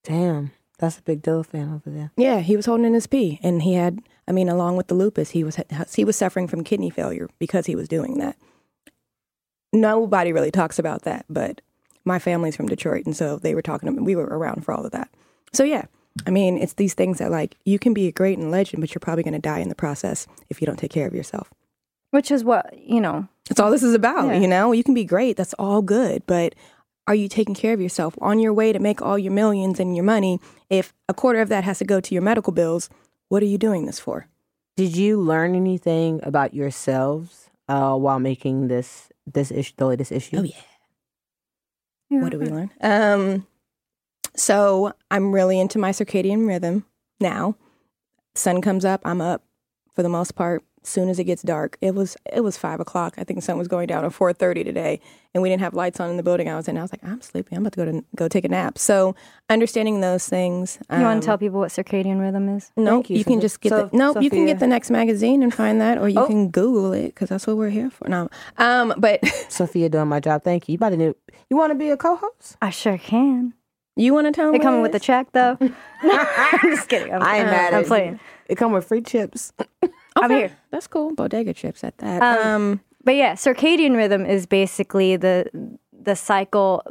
Damn, 0.03 0.53
that's 0.79 0.99
a 0.99 1.03
big 1.03 1.23
Dilla 1.23 1.45
fan 1.45 1.73
over 1.73 1.91
there. 1.91 2.11
Yeah, 2.17 2.41
he 2.41 2.57
was 2.57 2.67
holding 2.67 2.87
in 2.87 2.95
his 2.95 3.07
pee, 3.07 3.39
and 3.43 3.63
he 3.63 3.75
had. 3.75 4.01
I 4.27 4.33
mean, 4.33 4.49
along 4.49 4.77
with 4.77 4.87
the 4.87 4.95
lupus, 4.95 5.31
he 5.31 5.43
was 5.43 5.59
he 5.95 6.05
was 6.05 6.17
suffering 6.17 6.47
from 6.47 6.65
kidney 6.65 6.91
failure 6.91 7.29
because 7.39 7.67
he 7.67 7.75
was 7.75 7.89
doing 7.89 8.19
that 8.19 8.37
nobody 9.73 10.33
really 10.33 10.51
talks 10.51 10.79
about 10.79 11.03
that, 11.03 11.25
but 11.29 11.61
my 12.05 12.19
family's 12.19 12.57
from 12.57 12.69
Detroit, 12.69 13.07
and 13.07 13.17
so 13.17 13.37
they 13.37 13.55
were 13.55 13.63
talking 13.63 13.87
to 13.87 13.93
me. 13.93 14.03
We 14.03 14.17
were 14.17 14.25
around 14.25 14.65
for 14.65 14.73
all 14.73 14.85
of 14.85 14.93
that. 14.93 15.11
So 15.53 15.65
yeah, 15.65 15.87
I 16.27 16.31
mean, 16.31 16.59
it's 16.59 16.75
these 16.75 16.95
things 16.95 17.19
that 17.19 17.31
like 17.31 17.57
you 17.65 17.79
can 17.79 17.93
be 17.93 18.07
a 18.07 18.13
great 18.13 18.39
and 18.39 18.51
legend, 18.51 18.81
but 18.81 18.95
you're 18.95 19.01
probably 19.01 19.23
going 19.23 19.35
to 19.35 19.41
die 19.41 19.59
in 19.59 19.69
the 19.69 19.75
process 19.75 20.27
if 20.49 20.61
you 20.61 20.67
don't 20.67 20.79
take 20.79 20.91
care 20.91 21.07
of 21.07 21.15
yourself. 21.15 21.53
Which 22.11 22.31
is 22.31 22.43
what 22.45 22.77
you 22.79 23.01
know. 23.01 23.29
That's 23.49 23.61
all 23.61 23.71
this 23.71 23.83
is 23.83 23.95
about. 23.95 24.29
Yeah. 24.29 24.39
You 24.41 24.49
know, 24.49 24.73
you 24.73 24.85
can 24.85 24.95
be 24.95 25.05
great. 25.05 25.37
That's 25.37 25.55
all 25.55 25.83
good, 25.83 26.25
but 26.27 26.55
are 27.07 27.15
you 27.15 27.29
taking 27.29 27.55
care 27.55 27.73
of 27.73 27.81
yourself 27.81 28.17
on 28.21 28.39
your 28.39 28.53
way 28.53 28.73
to 28.73 28.79
make 28.79 29.03
all 29.03 29.19
your 29.19 29.33
millions 29.33 29.81
and 29.81 29.97
your 29.97 30.05
money? 30.05 30.39
If 30.69 30.93
a 31.09 31.15
quarter 31.15 31.41
of 31.41 31.49
that 31.49 31.65
has 31.65 31.79
to 31.79 31.85
go 31.85 32.01
to 32.01 32.15
your 32.15 32.23
medical 32.23 32.53
bills, 32.53 32.89
what 33.29 33.43
are 33.43 33.47
you 33.47 33.59
doing 33.59 33.87
this 33.87 33.99
for? 33.99 34.29
Did 34.77 34.97
you 34.97 35.21
learn 35.21 35.55
anything 35.55 36.21
about 36.23 36.55
yourselves 36.55 37.51
uh, 37.69 37.97
while 37.97 38.21
making 38.21 38.69
this 38.69 39.09
this 39.27 39.51
issue, 39.51 39.73
the 39.77 39.87
latest 39.87 40.13
issue? 40.13 40.39
Oh 40.39 40.43
yeah. 40.43 42.23
What 42.23 42.33
do 42.33 42.39
we 42.39 42.47
learn? 42.47 42.71
Um, 42.81 43.47
so 44.35 44.93
I'm 45.11 45.33
really 45.33 45.61
into 45.61 45.79
my 45.79 45.91
circadian 45.91 46.47
rhythm 46.47 46.85
now. 47.21 47.57
Sun 48.35 48.63
comes 48.63 48.85
up, 48.85 49.01
I'm 49.05 49.21
up 49.21 49.43
for 49.95 50.03
the 50.03 50.09
most 50.09 50.35
part. 50.35 50.63
Soon 50.83 51.11
as 51.11 51.19
it 51.19 51.25
gets 51.25 51.43
dark, 51.43 51.77
it 51.83 51.95
was 51.95 52.17
it 52.33 52.41
was 52.41 52.57
five 52.57 52.81
o'clock. 52.81 53.13
I 53.19 53.25
think 53.25 53.37
the 53.39 53.43
sun 53.43 53.59
was 53.59 53.69
going 53.69 53.87
down 53.87 54.03
at 54.07 54.15
four 54.15 54.33
thirty 54.33 54.65
today, 54.65 54.99
and 55.35 55.43
we 55.43 55.51
didn't 55.51 55.61
have 55.61 55.75
lights 55.75 56.01
on 56.01 56.09
in 56.09 56.17
the 56.17 56.23
building 56.23 56.49
I 56.49 56.57
was 56.57 56.69
in. 56.69 56.79
I 56.79 56.81
was 56.81 56.91
like, 56.91 57.05
I'm 57.05 57.21
sleepy. 57.21 57.55
I'm 57.55 57.61
about 57.67 57.75
to 57.75 57.85
go 57.85 57.93
to 57.93 58.05
go 58.17 58.29
take 58.29 58.47
a 58.47 58.49
nap. 58.49 58.79
So 58.79 59.15
understanding 59.51 60.01
those 60.01 60.27
things. 60.27 60.79
You 60.91 61.01
want 61.01 61.17
um, 61.17 61.21
to 61.21 61.27
tell 61.27 61.37
people 61.37 61.59
what 61.61 61.69
circadian 61.69 62.19
rhythm 62.19 62.49
is? 62.49 62.73
no, 62.79 62.93
Thank 62.93 63.11
you, 63.11 63.19
you, 63.19 63.25
can 63.25 63.43
just 63.43 63.61
get 63.61 63.69
So- 63.71 63.89
the 63.93 63.97
no. 63.97 64.19
You 64.19 64.31
can 64.31 64.47
get 64.47 64.59
the 64.59 64.67
next 64.67 64.91
magazine 64.91 65.43
and 65.43 65.53
find 65.53 65.83
that, 65.83 65.99
or 65.99 66.09
you 66.09 66.19
Oh. 66.19 66.27
can 66.27 66.49
Google 66.49 66.95
it 66.95 67.09
because 67.09 67.29
that's 67.29 67.47
what 67.47 67.59
we're 67.59 67.69
here 67.69 67.91
for. 67.91 68.09
No, 68.09 68.31
um, 68.57 68.95
but 68.97 69.21
Sophia 69.51 69.91
doing 69.91 70.09
my 70.09 70.19
job. 70.19 70.45
Thank 70.45 70.67
you. 70.67 70.73
You 70.73 70.77
about 70.77 70.91
to 70.91 70.97
do? 70.97 71.15
You 71.51 71.59
want 71.59 71.73
to 71.73 71.79
be 71.79 71.91
a 71.91 71.99
co-host? 71.99 72.57
I 72.63 72.71
sure 72.71 72.97
can. 72.97 73.53
you 73.97 74.15
want 74.15 74.29
to 74.29 74.33
tell 74.33 74.51
They 74.51 74.57
me 74.57 74.65
coming 74.65 74.81
with 74.81 74.93
the 74.93 75.01
check 75.01 75.33
though. 75.33 75.59
No, 75.61 75.71
I'm 76.03 76.71
just 76.75 76.89
kidding. 76.89 77.13
I'm, 77.13 77.23
I 77.23 77.37
ain't 77.41 77.47
mad 77.49 77.75
I'm 77.75 77.85
playing. 77.85 78.13
you. 78.15 78.19
It 78.51 78.57
come 78.57 78.73
with 78.73 78.87
free 78.87 79.01
chips. 79.03 79.53
I'm 80.17 80.31
here. 80.31 80.51
That's 80.71 80.87
cool. 80.87 81.15
Bodega 81.15 81.55
chips 81.55 81.85
at 81.85 81.97
that. 81.99 82.23
Um, 82.23 82.47
Um, 82.73 82.81
But 83.05 83.15
yeah, 83.17 83.35
circadian 83.35 83.97
rhythm 83.97 84.27
is 84.27 84.47
basically 84.47 85.17
the 85.17 85.47
the 85.93 86.17
cycle 86.17 86.83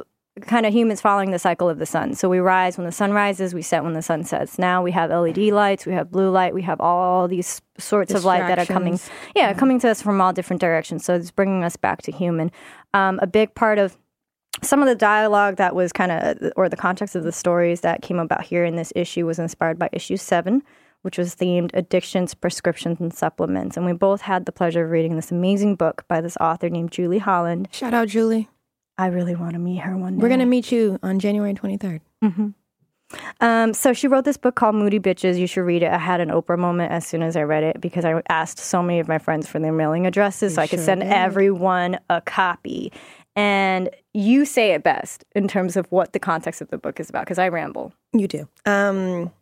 kind 0.42 0.64
of 0.64 0.72
humans 0.72 1.00
following 1.00 1.32
the 1.32 1.38
cycle 1.38 1.68
of 1.68 1.78
the 1.78 1.84
sun. 1.86 2.14
So 2.14 2.28
we 2.28 2.38
rise 2.38 2.78
when 2.78 2.86
the 2.86 2.92
sun 2.92 3.12
rises, 3.12 3.52
we 3.52 3.62
set 3.62 3.84
when 3.84 3.92
the 3.92 4.00
sun 4.02 4.24
sets. 4.24 4.58
Now 4.58 4.82
we 4.82 4.90
have 4.92 5.10
LED 5.10 5.38
lights, 5.52 5.84
we 5.84 5.92
have 5.92 6.10
blue 6.10 6.30
light, 6.30 6.54
we 6.54 6.62
have 6.62 6.80
all 6.80 7.28
these 7.28 7.60
sorts 7.78 8.14
of 8.14 8.24
light 8.24 8.46
that 8.46 8.58
are 8.58 8.64
coming 8.64 8.94
Distractions. 8.94 9.32
yeah, 9.36 9.52
coming 9.52 9.78
to 9.80 9.88
us 9.90 10.00
from 10.00 10.20
all 10.20 10.32
different 10.32 10.60
directions. 10.60 11.04
So 11.04 11.14
it's 11.14 11.30
bringing 11.30 11.62
us 11.64 11.76
back 11.76 12.02
to 12.02 12.12
human. 12.12 12.50
Um, 12.94 13.18
a 13.20 13.26
big 13.26 13.54
part 13.54 13.78
of 13.78 13.98
some 14.62 14.80
of 14.80 14.86
the 14.88 14.94
dialogue 14.94 15.56
that 15.56 15.74
was 15.74 15.92
kind 15.92 16.10
of, 16.12 16.52
or 16.56 16.68
the 16.68 16.76
context 16.76 17.14
of 17.16 17.24
the 17.24 17.32
stories 17.32 17.80
that 17.82 18.00
came 18.02 18.18
about 18.18 18.42
here 18.44 18.64
in 18.64 18.76
this 18.76 18.92
issue 18.96 19.26
was 19.26 19.38
inspired 19.38 19.78
by 19.78 19.88
issue 19.92 20.16
seven, 20.16 20.62
which 21.02 21.18
was 21.18 21.34
themed 21.34 21.70
addictions, 21.74 22.34
prescriptions, 22.34 23.00
and 23.00 23.12
supplements. 23.12 23.76
And 23.76 23.86
we 23.86 23.92
both 23.92 24.22
had 24.22 24.46
the 24.46 24.52
pleasure 24.52 24.84
of 24.84 24.90
reading 24.90 25.16
this 25.16 25.30
amazing 25.30 25.76
book 25.76 26.04
by 26.08 26.20
this 26.20 26.36
author 26.38 26.68
named 26.68 26.92
Julie 26.92 27.18
Holland. 27.18 27.68
shout 27.72 27.94
out 27.94 28.08
Julie. 28.08 28.48
I 28.98 29.06
really 29.06 29.34
want 29.34 29.52
to 29.54 29.58
meet 29.58 29.78
her 29.78 29.96
one 29.96 30.16
day. 30.18 30.22
We're 30.22 30.28
gonna 30.28 30.44
meet 30.46 30.70
you 30.70 30.98
on 31.02 31.18
January 31.18 31.54
23rd. 31.54 32.00
Um, 33.40 33.74
so 33.74 33.92
she 33.92 34.06
wrote 34.06 34.24
this 34.24 34.36
book 34.36 34.54
called 34.54 34.76
Moody 34.76 35.00
Bitches. 35.00 35.38
You 35.38 35.46
should 35.46 35.62
read 35.62 35.82
it. 35.82 35.90
I 35.90 35.98
had 35.98 36.20
an 36.20 36.28
Oprah 36.28 36.58
moment 36.58 36.92
as 36.92 37.06
soon 37.06 37.22
as 37.22 37.36
I 37.36 37.42
read 37.42 37.64
it 37.64 37.80
because 37.80 38.04
I 38.04 38.22
asked 38.28 38.58
so 38.58 38.82
many 38.82 39.00
of 39.00 39.08
my 39.08 39.18
friends 39.18 39.48
for 39.48 39.58
their 39.58 39.72
mailing 39.72 40.06
addresses 40.06 40.54
so 40.54 40.62
I 40.62 40.66
could 40.66 40.78
sure 40.78 40.84
send 40.86 41.00
did. 41.00 41.10
everyone 41.10 41.98
a 42.08 42.20
copy. 42.20 42.92
And 43.34 43.90
you 44.12 44.44
say 44.44 44.72
it 44.72 44.82
best 44.82 45.24
in 45.34 45.48
terms 45.48 45.76
of 45.76 45.90
what 45.90 46.12
the 46.12 46.18
context 46.18 46.60
of 46.60 46.68
the 46.68 46.78
book 46.78 47.00
is 47.00 47.08
about 47.10 47.24
because 47.24 47.38
I 47.38 47.48
ramble. 47.48 47.92
You 48.12 48.28
do. 48.28 48.48
Um, 48.66 49.32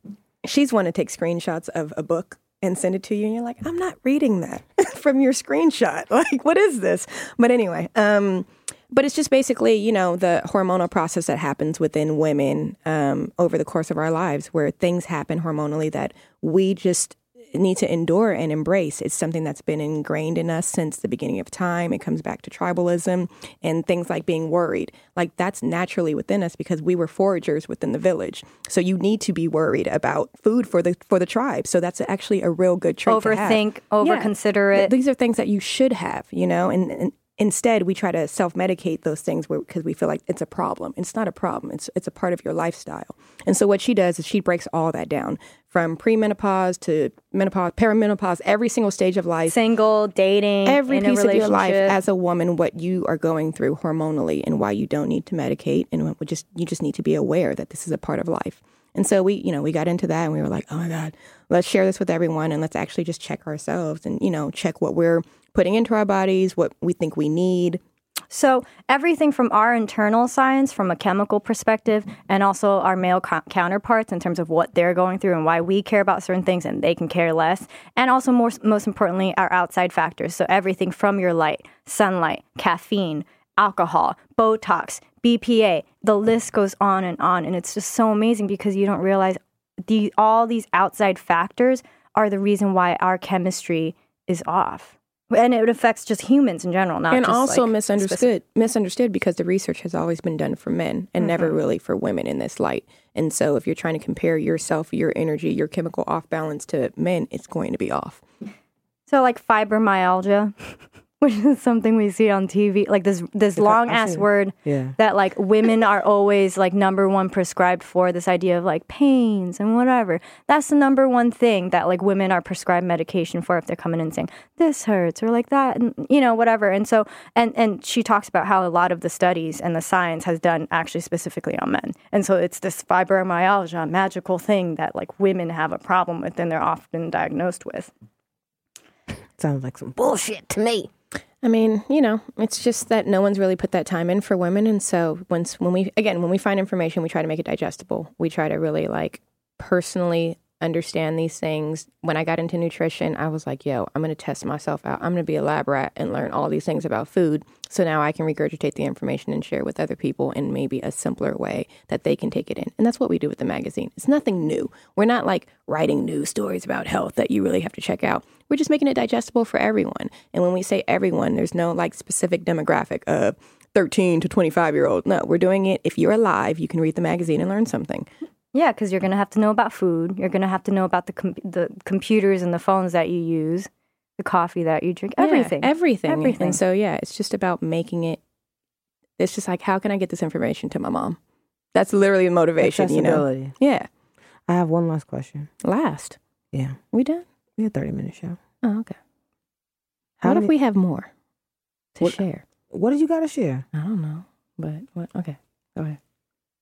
she's 0.49 0.73
one 0.73 0.85
to 0.87 0.93
take 0.93 1.11
screenshots 1.11 1.69
of 1.71 1.93
a 1.97 2.03
book 2.03 2.39
and 2.61 2.77
send 2.77 2.95
it 2.95 3.03
to 3.05 3.15
you, 3.15 3.27
and 3.27 3.35
you're 3.35 3.45
like, 3.45 3.65
I'm 3.65 3.77
not 3.77 3.97
reading 4.03 4.41
that 4.41 4.63
from 4.97 5.21
your 5.21 5.33
screenshot. 5.33 6.05
Like, 6.11 6.45
what 6.45 6.59
is 6.59 6.81
this? 6.81 7.07
But 7.39 7.51
anyway, 7.51 7.89
um, 7.95 8.45
but 8.91 9.05
it's 9.05 9.15
just 9.15 9.31
basically, 9.31 9.75
you 9.75 9.93
know, 9.93 10.17
the 10.17 10.43
hormonal 10.47 10.91
process 10.91 11.27
that 11.27 11.39
happens 11.39 11.79
within 11.79 12.19
women 12.19 12.77
um, 12.85 13.33
over 13.39 13.57
the 13.59 13.65
course 13.65 13.91
of 13.91 13.99
our 13.99 14.11
lives, 14.11 14.49
where 14.49 14.71
things 14.71 15.05
happen 15.05 15.41
hormonally 15.41 15.93
that 15.93 16.15
we 16.43 16.75
just 16.75 17.17
need 17.55 17.77
to 17.79 17.93
endure 17.93 18.33
and 18.33 18.53
embrace. 18.53 19.01
It's 19.01 19.15
something 19.15 19.45
that's 19.45 19.63
been 19.63 19.81
ingrained 19.81 20.39
in 20.39 20.51
us 20.51 20.67
since 20.67 20.99
the 20.99 21.09
beginning 21.09 21.41
of 21.41 21.51
time. 21.51 21.93
It 21.93 22.01
comes 22.01 22.23
back 22.23 22.43
to 22.43 22.51
tribalism 22.51 23.29
and 23.63 23.87
things 23.87 24.11
like 24.11 24.27
being 24.27 24.51
worried. 24.51 24.93
Like 25.17 25.37
that's 25.37 25.63
naturally 25.63 26.15
within 26.15 26.43
us 26.43 26.57
because 26.57 26.83
we 26.83 26.95
were 26.95 27.07
foragers 27.07 27.69
within 27.69 27.93
the 27.93 27.99
village. 27.99 28.45
So 28.69 28.81
you 28.81 28.99
need 28.99 29.21
to 29.23 29.33
be 29.33 29.49
worried 29.49 29.87
about 29.87 30.31
food 30.43 30.67
for 30.67 30.83
the 30.83 30.97
for 31.09 31.19
the 31.19 31.27
tribe. 31.27 31.67
So 31.67 31.81
that's 31.81 32.01
actually 32.03 32.43
a 32.43 32.51
real 32.51 32.77
good 32.77 32.99
trait. 32.99 33.17
Overthink, 33.17 33.79
overconsider 33.91 34.73
Th- 34.73 34.85
it. 34.85 34.91
These 34.91 35.09
are 35.09 35.15
things 35.15 35.37
that 35.37 35.49
you 35.49 35.61
should 35.61 35.93
have, 35.93 36.27
you 36.31 36.47
know, 36.47 36.71
and, 36.71 36.91
and 36.91 37.13
instead 37.39 37.83
we 37.83 37.95
try 37.95 38.11
to 38.11 38.27
self-medicate 38.27 39.03
those 39.03 39.21
things 39.21 39.47
because 39.47 39.85
we 39.85 39.95
feel 39.95 40.09
like 40.09 40.23
it's 40.27 40.43
a 40.43 40.47
problem. 40.47 40.93
It's 40.97 41.15
not 41.15 41.29
a 41.29 41.33
problem. 41.33 41.73
It's 41.73 41.89
it's 41.95 42.07
a 42.07 42.11
part 42.11 42.33
of 42.33 42.45
your 42.45 42.53
lifestyle. 42.53 43.17
And 43.47 43.57
so 43.57 43.67
what 43.67 43.81
she 43.81 43.95
does 43.95 44.19
is 44.19 44.27
she 44.27 44.41
breaks 44.41 44.67
all 44.73 44.93
that 44.93 45.09
down 45.09 45.39
from 45.69 45.97
premenopause 45.97 46.81
to 46.81 47.11
menopause, 47.33 47.73
perimenopause, 47.73 48.41
every 48.45 48.69
single 48.69 48.91
stage 48.91 49.17
of 49.17 49.27
life. 49.27 49.53
Single, 49.53 50.09
dating, 50.09 50.69
Every 50.69 50.97
in 50.97 51.05
a 51.05 51.11
piece 51.11 51.23
of 51.23 51.35
your 51.35 51.49
life 51.49 51.75
as 51.75 52.09
a 52.09 52.15
woman, 52.15 52.57
what 52.57 52.81
you 52.81 53.05
are 53.07 53.19
going 53.19 53.53
through 53.53 53.77
hormonally, 53.77 54.43
and 54.45 54.59
why 54.59 54.71
you 54.71 54.87
don't 54.87 55.09
need 55.09 55.27
to 55.27 55.35
medicate, 55.35 55.87
and 55.93 56.19
we 56.19 56.27
just 56.27 56.47
you 56.57 56.65
just 56.65 56.83
need 56.83 56.95
to 56.95 57.03
be 57.03 57.15
aware 57.15 57.55
that 57.55 57.71
this 57.71 57.87
is 57.87 57.93
a 57.93 57.99
part 57.99 58.19
of 58.19 58.29
life. 58.29 58.63
And 58.95 59.07
so 59.07 59.23
we, 59.23 59.35
you 59.35 59.53
know, 59.53 59.63
we 59.63 59.71
got 59.71 59.87
into 59.87 60.07
that, 60.07 60.25
and 60.25 60.33
we 60.33 60.41
were 60.41 60.49
like, 60.49 60.65
oh 60.71 60.77
my 60.77 60.89
god, 60.89 61.17
let's 61.51 61.69
share 61.69 61.85
this 61.85 61.99
with 61.99 62.11
everyone, 62.11 62.51
and 62.51 62.63
let's 62.63 62.77
actually 62.77 63.05
just 63.05 63.21
check 63.21 63.47
ourselves, 63.47 64.07
and 64.07 64.19
you 64.23 64.31
know, 64.31 64.51
check 64.51 64.81
what 64.81 64.95
we're 64.95 65.23
putting 65.53 65.75
into 65.75 65.95
our 65.95 66.05
bodies, 66.05 66.57
what 66.57 66.73
we 66.81 66.93
think 66.93 67.17
we 67.17 67.29
need. 67.29 67.81
So 68.29 68.63
everything 68.89 69.33
from 69.33 69.51
our 69.53 69.75
internal 69.75 70.29
science, 70.29 70.73
from 70.73 70.91
a 70.91 70.97
chemical 70.97 71.41
perspective, 71.41 72.05
and 72.29 72.43
also 72.43 72.81
our 72.81 72.97
male 72.97 73.21
co- 73.21 73.41
counterparts 73.49 74.13
in 74.13 74.21
terms 74.21 74.39
of 74.39 74.51
what 74.51 74.75
they're 74.75 74.95
going 74.95 75.19
through 75.19 75.35
and 75.35 75.47
why 75.47 75.61
we 75.63 75.83
care 75.83 76.03
about 76.03 76.23
certain 76.23 76.43
things 76.43 76.67
and 76.67 76.83
they 76.83 76.95
can 76.95 77.09
care 77.09 77.33
less, 77.33 77.67
and 77.97 78.11
also 78.11 78.31
more, 78.31 78.51
most 78.63 78.87
importantly, 78.87 79.35
our 79.39 79.51
outside 79.53 79.93
factors. 79.93 80.35
So 80.35 80.45
everything 80.49 80.91
from 80.91 81.19
your 81.19 81.33
light, 81.33 81.67
sunlight, 81.87 82.45
caffeine, 82.59 83.25
alcohol, 83.57 84.17
Botox, 84.39 85.01
BPA, 85.25 85.85
the 86.03 86.17
list 86.17 86.53
goes 86.53 86.75
on 86.81 87.05
and 87.05 87.19
on, 87.21 87.45
and 87.45 87.57
it's 87.57 87.75
just 87.75 87.93
so 87.93 88.13
amazing 88.13 88.47
because 88.47 88.77
you 88.77 88.87
don't 88.87 89.01
realize 89.01 89.37
the 89.87 90.13
all 90.19 90.47
these 90.47 90.67
outside 90.73 91.19
factors 91.19 91.83
are 92.15 92.29
the 92.29 92.39
reason 92.39 92.75
why 92.75 92.97
our 93.01 93.17
chemistry 93.17 93.97
is 94.27 94.43
off. 94.47 94.98
And 95.31 95.53
it 95.53 95.69
affects 95.69 96.07
just 96.07 96.23
humans 96.23 96.65
in 96.65 96.73
general, 96.73 97.01
not 97.01 97.13
and 97.15 97.27
just, 97.27 97.37
also 97.37 97.63
like, 97.65 97.73
misunderstood 97.73 98.43
misunderstood 98.55 99.13
because 99.13 99.37
the 99.37 99.45
research 99.45 99.83
has 99.83 99.95
always 99.95 100.23
been 100.23 100.39
done 100.39 100.55
for 100.55 100.71
men 100.71 101.09
and 101.13 101.27
never 101.27 101.49
mm-hmm. 101.49 101.57
really 101.57 101.79
for 101.79 101.95
women 101.95 102.27
in 102.27 102.39
this 102.39 102.59
light. 102.59 102.87
And 103.15 103.31
so 103.33 103.57
if 103.57 103.67
you're 103.67 103.75
trying 103.75 103.99
to 103.99 104.05
compare 104.05 104.39
yourself 104.39 104.93
your 104.93 105.13
energy 105.15 105.53
your 105.53 105.69
chemical 105.69 106.05
off 106.07 106.29
balance 106.31 106.65
to 106.67 106.93
men 106.97 107.29
it's 107.31 107.47
going 107.47 107.73
to 107.73 107.79
be 107.79 107.91
off. 107.91 108.23
So 109.07 109.21
like 109.21 109.45
fibromyalgia, 109.47 110.55
which 111.21 111.35
is 111.35 111.61
something 111.61 111.97
we 111.97 112.11
see 112.11 112.31
on 112.31 112.47
TV, 112.47 112.87
like 112.89 113.03
this 113.03 113.25
this 113.33 113.59
long 113.59 113.91
ass 113.91 114.17
word 114.17 114.53
Yeah. 114.65 114.93
that 114.99 115.17
like 115.17 115.37
women 115.37 115.83
are 115.83 116.01
always 116.01 116.57
like 116.57 116.73
number 116.73 117.09
one 117.09 117.29
prescribed 117.29 117.83
for. 117.83 118.13
This 118.13 118.29
idea 118.29 118.57
of 118.57 118.65
like 118.65 118.87
pains 118.87 119.59
and 119.59 119.75
whatever. 119.75 120.21
That's 120.47 120.69
the 120.69 120.77
number 120.77 121.09
one 121.09 121.33
thing 121.33 121.71
that 121.71 121.89
like 121.89 122.03
women 122.03 122.31
are 122.31 122.41
prescribed 122.41 122.87
medication 122.87 123.43
for 123.43 123.59
if 123.59 123.67
they're 123.67 123.75
coming 123.75 123.99
in 123.99 124.13
saying 124.13 124.29
this 124.59 124.85
hurts 124.85 125.21
or 125.21 125.31
like 125.31 125.49
that, 125.49 125.77
and 125.77 125.93
you 126.09 126.21
know 126.21 126.35
whatever. 126.37 126.71
And 126.71 126.87
so 126.87 127.05
and 127.35 127.53
and 127.57 127.85
she 127.85 128.05
talks 128.05 128.29
about 128.29 128.47
how 128.47 128.65
a 128.65 128.71
lot 128.71 128.93
of 128.93 129.01
the 129.01 129.11
studies 129.11 129.61
and 129.61 129.75
the 129.75 129.83
science 129.83 130.23
has 130.23 130.39
done 130.39 130.69
actually 130.71 131.01
specifically 131.01 131.59
on 131.59 131.73
men. 131.73 131.93
And 132.13 132.25
so 132.25 132.37
it's 132.37 132.61
this 132.61 132.85
fibromyalgia 132.85 133.91
magical 133.91 134.39
thing 134.39 134.77
that 134.77 134.95
like 134.95 135.19
women 135.19 135.51
have 135.51 135.73
a 135.73 135.79
problem 135.79 136.21
with 136.21 136.39
and 136.39 136.53
they're 136.53 136.63
often 136.63 137.11
diagnosed 137.11 137.67
with. 137.67 137.91
Sounds 139.39 139.65
like 139.65 139.79
some 139.79 139.91
bullshit 139.91 140.49
to 140.51 140.61
me. 140.61 140.91
I 141.43 141.49
mean, 141.49 141.85
you 141.89 142.01
know, 142.01 142.21
it's 142.37 142.63
just 142.65 142.89
that 142.89 143.07
no 143.07 143.21
one's 143.21 143.39
really 143.39 143.55
put 143.57 143.71
that 143.71 143.87
time 143.87 144.11
in 144.11 144.21
for 144.21 144.37
women, 144.37 144.67
and 144.67 144.83
so 144.83 145.21
once 145.29 145.61
when 145.61 145.73
we 145.73 145.93
again 145.97 146.21
when 146.21 146.31
we 146.31 146.39
find 146.39 146.59
information, 146.59 147.03
we 147.03 147.09
try 147.09 147.23
to 147.23 147.29
make 147.29 147.39
it 147.39 147.47
digestible. 147.47 148.13
We 148.19 148.29
try 148.29 148.49
to 148.49 148.57
really 148.57 148.89
like 148.89 149.21
personally 149.59 150.39
understand 150.61 151.19
these 151.19 151.39
things. 151.39 151.87
When 152.01 152.17
I 152.17 152.25
got 152.25 152.39
into 152.39 152.59
nutrition, 152.59 153.17
I 153.17 153.29
was 153.29 153.47
like, 153.47 153.65
"Yo, 153.65 153.87
I'm 153.95 154.03
going 154.03 154.11
to 154.11 154.15
test 154.15 154.45
myself 154.45 154.85
out. 154.85 154.99
I'm 155.01 155.13
going 155.13 155.23
to 155.23 155.25
be 155.25 155.37
a 155.37 155.43
lab 155.43 155.69
rat 155.69 155.93
and 155.97 156.13
learn 156.13 156.33
all 156.33 156.49
these 156.49 156.65
things 156.65 156.85
about 156.85 157.09
food, 157.09 157.45
so 157.69 157.85
now 157.85 158.01
I 158.01 158.13
can 158.13 158.27
regurgitate 158.27 158.75
the 158.75 158.85
information 158.85 159.33
and 159.33 159.45
share 159.45 159.65
with 159.65 159.81
other 159.81 159.97
people 159.97 160.33
in 160.33 160.53
maybe 160.53 160.81
a 160.81 160.91
simpler 160.91 161.37
way 161.37 161.67
that 161.89 162.05
they 162.05 162.17
can 162.17 162.31
take 162.31 162.51
it 162.51 162.59
in." 162.59 162.73
And 162.77 162.87
that's 162.87 163.01
what 163.01 163.11
we 163.11 163.19
do 163.19 163.29
with 163.29 163.39
the 163.39 163.45
magazine. 163.45 163.91
It's 163.97 164.09
nothing 164.09 164.47
new. 164.47 164.71
We're 164.97 165.05
not 165.05 165.27
like 165.27 165.47
writing 165.67 166.05
new 166.05 166.25
stories 166.25 166.65
about 166.65 166.87
health 166.87 167.15
that 167.17 167.31
you 167.31 167.43
really 167.43 167.61
have 167.61 167.73
to 167.73 167.81
check 167.81 168.03
out. 168.03 168.25
We're 168.49 168.57
just 168.57 168.71
making 168.71 168.89
it 168.89 168.95
digestible 168.95 169.45
for 169.45 169.59
everyone. 169.59 170.11
And 170.33 170.43
when 170.43 170.53
we 170.53 170.63
say 170.63 170.83
everyone, 170.89 171.35
there's 171.35 171.55
no 171.55 171.73
like 171.73 171.95
specific 171.95 172.45
demographic 172.45 173.03
of 173.07 173.37
13 173.75 174.21
to 174.21 174.29
25 174.29 174.75
year 174.75 174.87
old. 174.87 175.07
No, 175.07 175.21
we're 175.25 175.39
doing 175.39 175.67
it. 175.67 175.81
If 175.85 175.99
you're 175.99 176.13
alive, 176.13 176.59
you 176.59 176.69
can 176.69 176.81
read 176.81 176.97
the 176.97 177.03
magazine 177.03 177.41
and 177.41 177.51
learn 177.51 177.67
something. 177.67 178.09
Yeah, 178.55 178.73
because 178.73 178.91
you're 178.91 179.01
going 179.01 179.11
to 179.11 179.17
have 179.17 179.31
to 179.31 179.41
know 179.41 179.51
about 179.51 179.73
food. 179.73 180.19
You're 180.19 180.29
going 180.31 180.43
to 180.43 180.49
have 180.49 180.63
to 180.65 180.71
know 180.71 180.85
about 180.85 181.07
the 181.07 181.13
com- 181.13 181.35
the 181.45 181.69
computers 181.85 182.43
and 182.43 182.53
the 182.55 182.59
phones 182.59 182.93
that 182.93 183.09
you 183.09 183.21
use, 183.21 183.69
the 184.17 184.25
coffee 184.25 184.63
that 184.65 184.83
you 184.83 184.95
drink, 184.95 185.15
everything. 185.19 185.63
Yeah, 185.63 185.69
everything. 185.71 186.11
Everything. 186.11 186.47
And 186.49 186.57
so, 186.57 186.73
yeah, 186.73 186.99
it's 187.03 187.17
just 187.17 187.35
about 187.35 187.63
making 187.63 188.05
it. 188.05 188.21
It's 189.19 189.35
just 189.35 189.49
like, 189.49 189.63
how 189.63 189.79
can 189.79 189.91
I 189.91 189.97
get 189.97 190.09
this 190.11 190.23
information 190.23 190.69
to 190.71 190.79
my 190.79 190.89
mom? 190.89 191.19
That's 191.75 191.93
literally 191.93 192.25
the 192.25 192.31
motivation, 192.31 192.93
you 192.93 193.03
know? 193.03 193.53
Yeah. 193.61 193.87
I 194.49 194.55
have 194.55 194.69
one 194.71 194.89
last 194.89 195.07
question. 195.07 195.49
Last. 195.65 196.19
Yeah. 196.51 196.75
We 196.91 197.05
done? 197.05 197.25
We 197.57 197.65
had 197.65 197.73
a 197.77 197.81
30 197.81 197.93
minute 197.93 198.15
show. 198.15 198.39
Oh, 198.63 198.81
okay. 198.81 198.97
How 200.19 200.31
what 200.31 200.35
did 200.35 200.45
if 200.45 200.49
we 200.49 200.59
have 200.59 200.75
more 200.75 201.13
to 201.97 202.05
What- 202.05 202.15
share? 202.15 202.47
What 202.71 202.91
did 202.91 203.01
you 203.01 203.09
got 203.09 203.21
to 203.21 203.29
share? 203.29 203.67
I 203.73 203.79
don't 203.79 204.03
know. 204.03 204.25
But, 204.59 204.75
what? 204.95 205.11
Okay. 205.17 205.39
Go 205.77 205.85
ahead. 205.85 205.99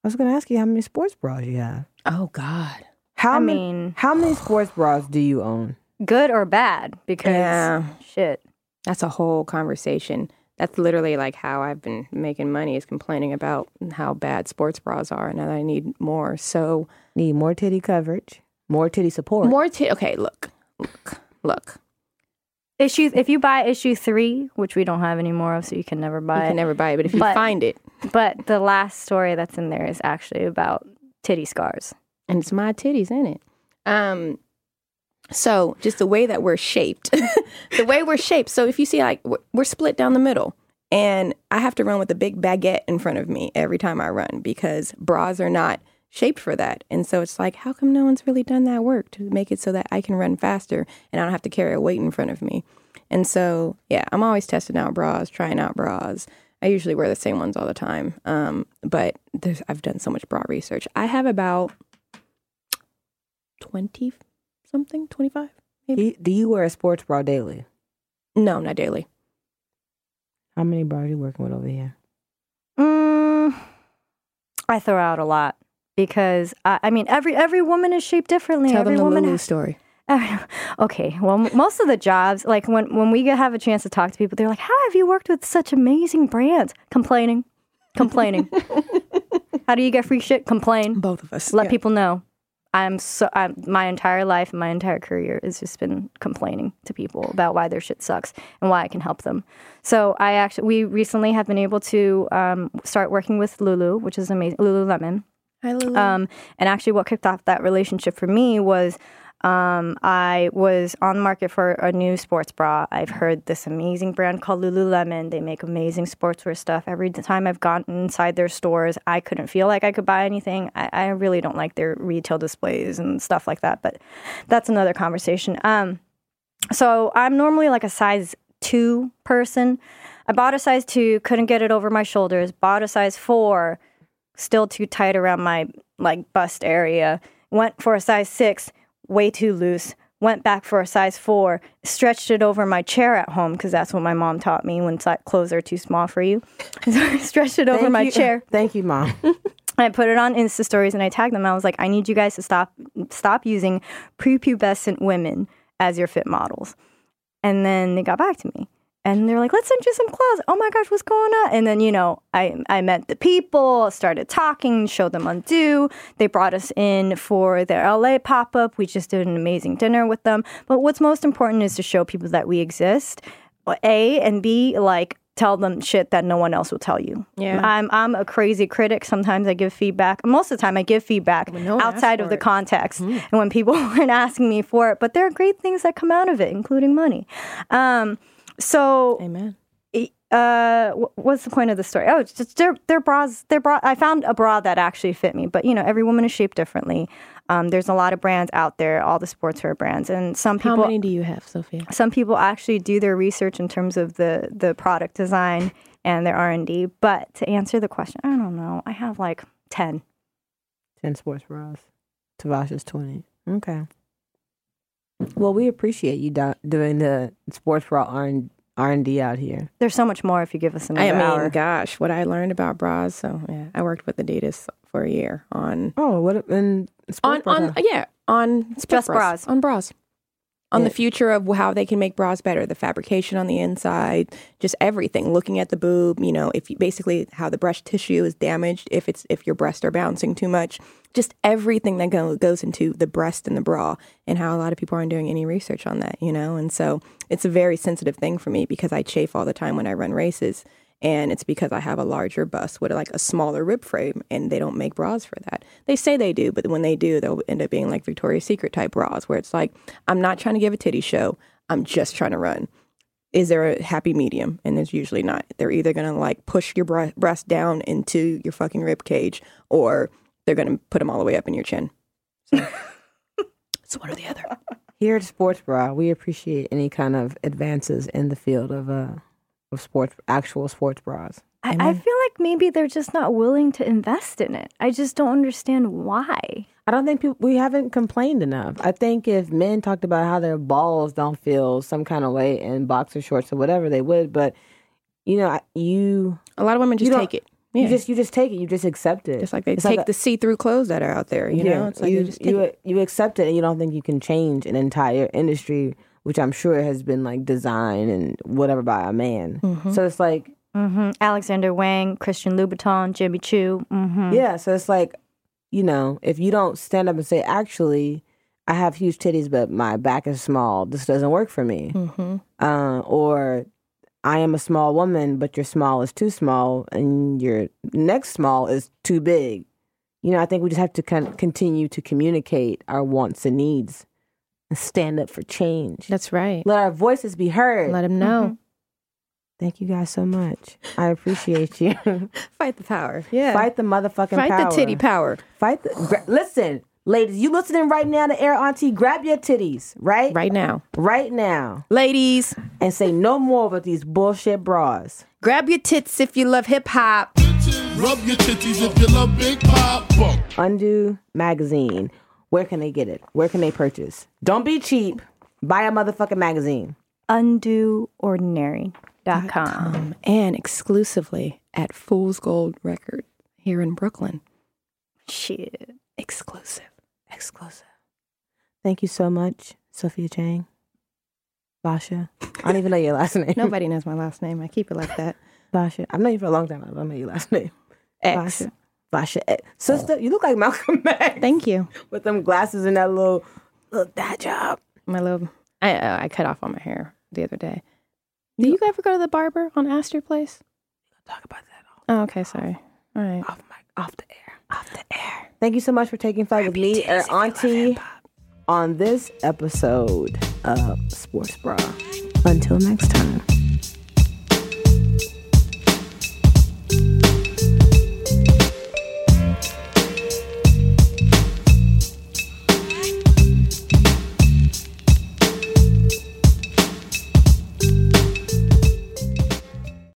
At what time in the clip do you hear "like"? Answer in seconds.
11.16-11.34, 39.03-39.20, 47.40-47.57, 82.44-82.68, 84.48-84.59, 119.66-119.84, 121.57-121.74, 123.47-123.61, 127.68-127.84, 135.99-136.32, 151.64-151.76, 159.38-159.52, 174.76-175.16, 209.18-209.44, 252.92-253.11, 257.90-258.05, 259.53-259.74, 266.18-266.47, 282.24-282.38, 299.52-299.64, 302.00-302.12, 307.22-307.45, 310.18-310.51, 314.89-315.14, 384.97-385.16, 390.42-390.58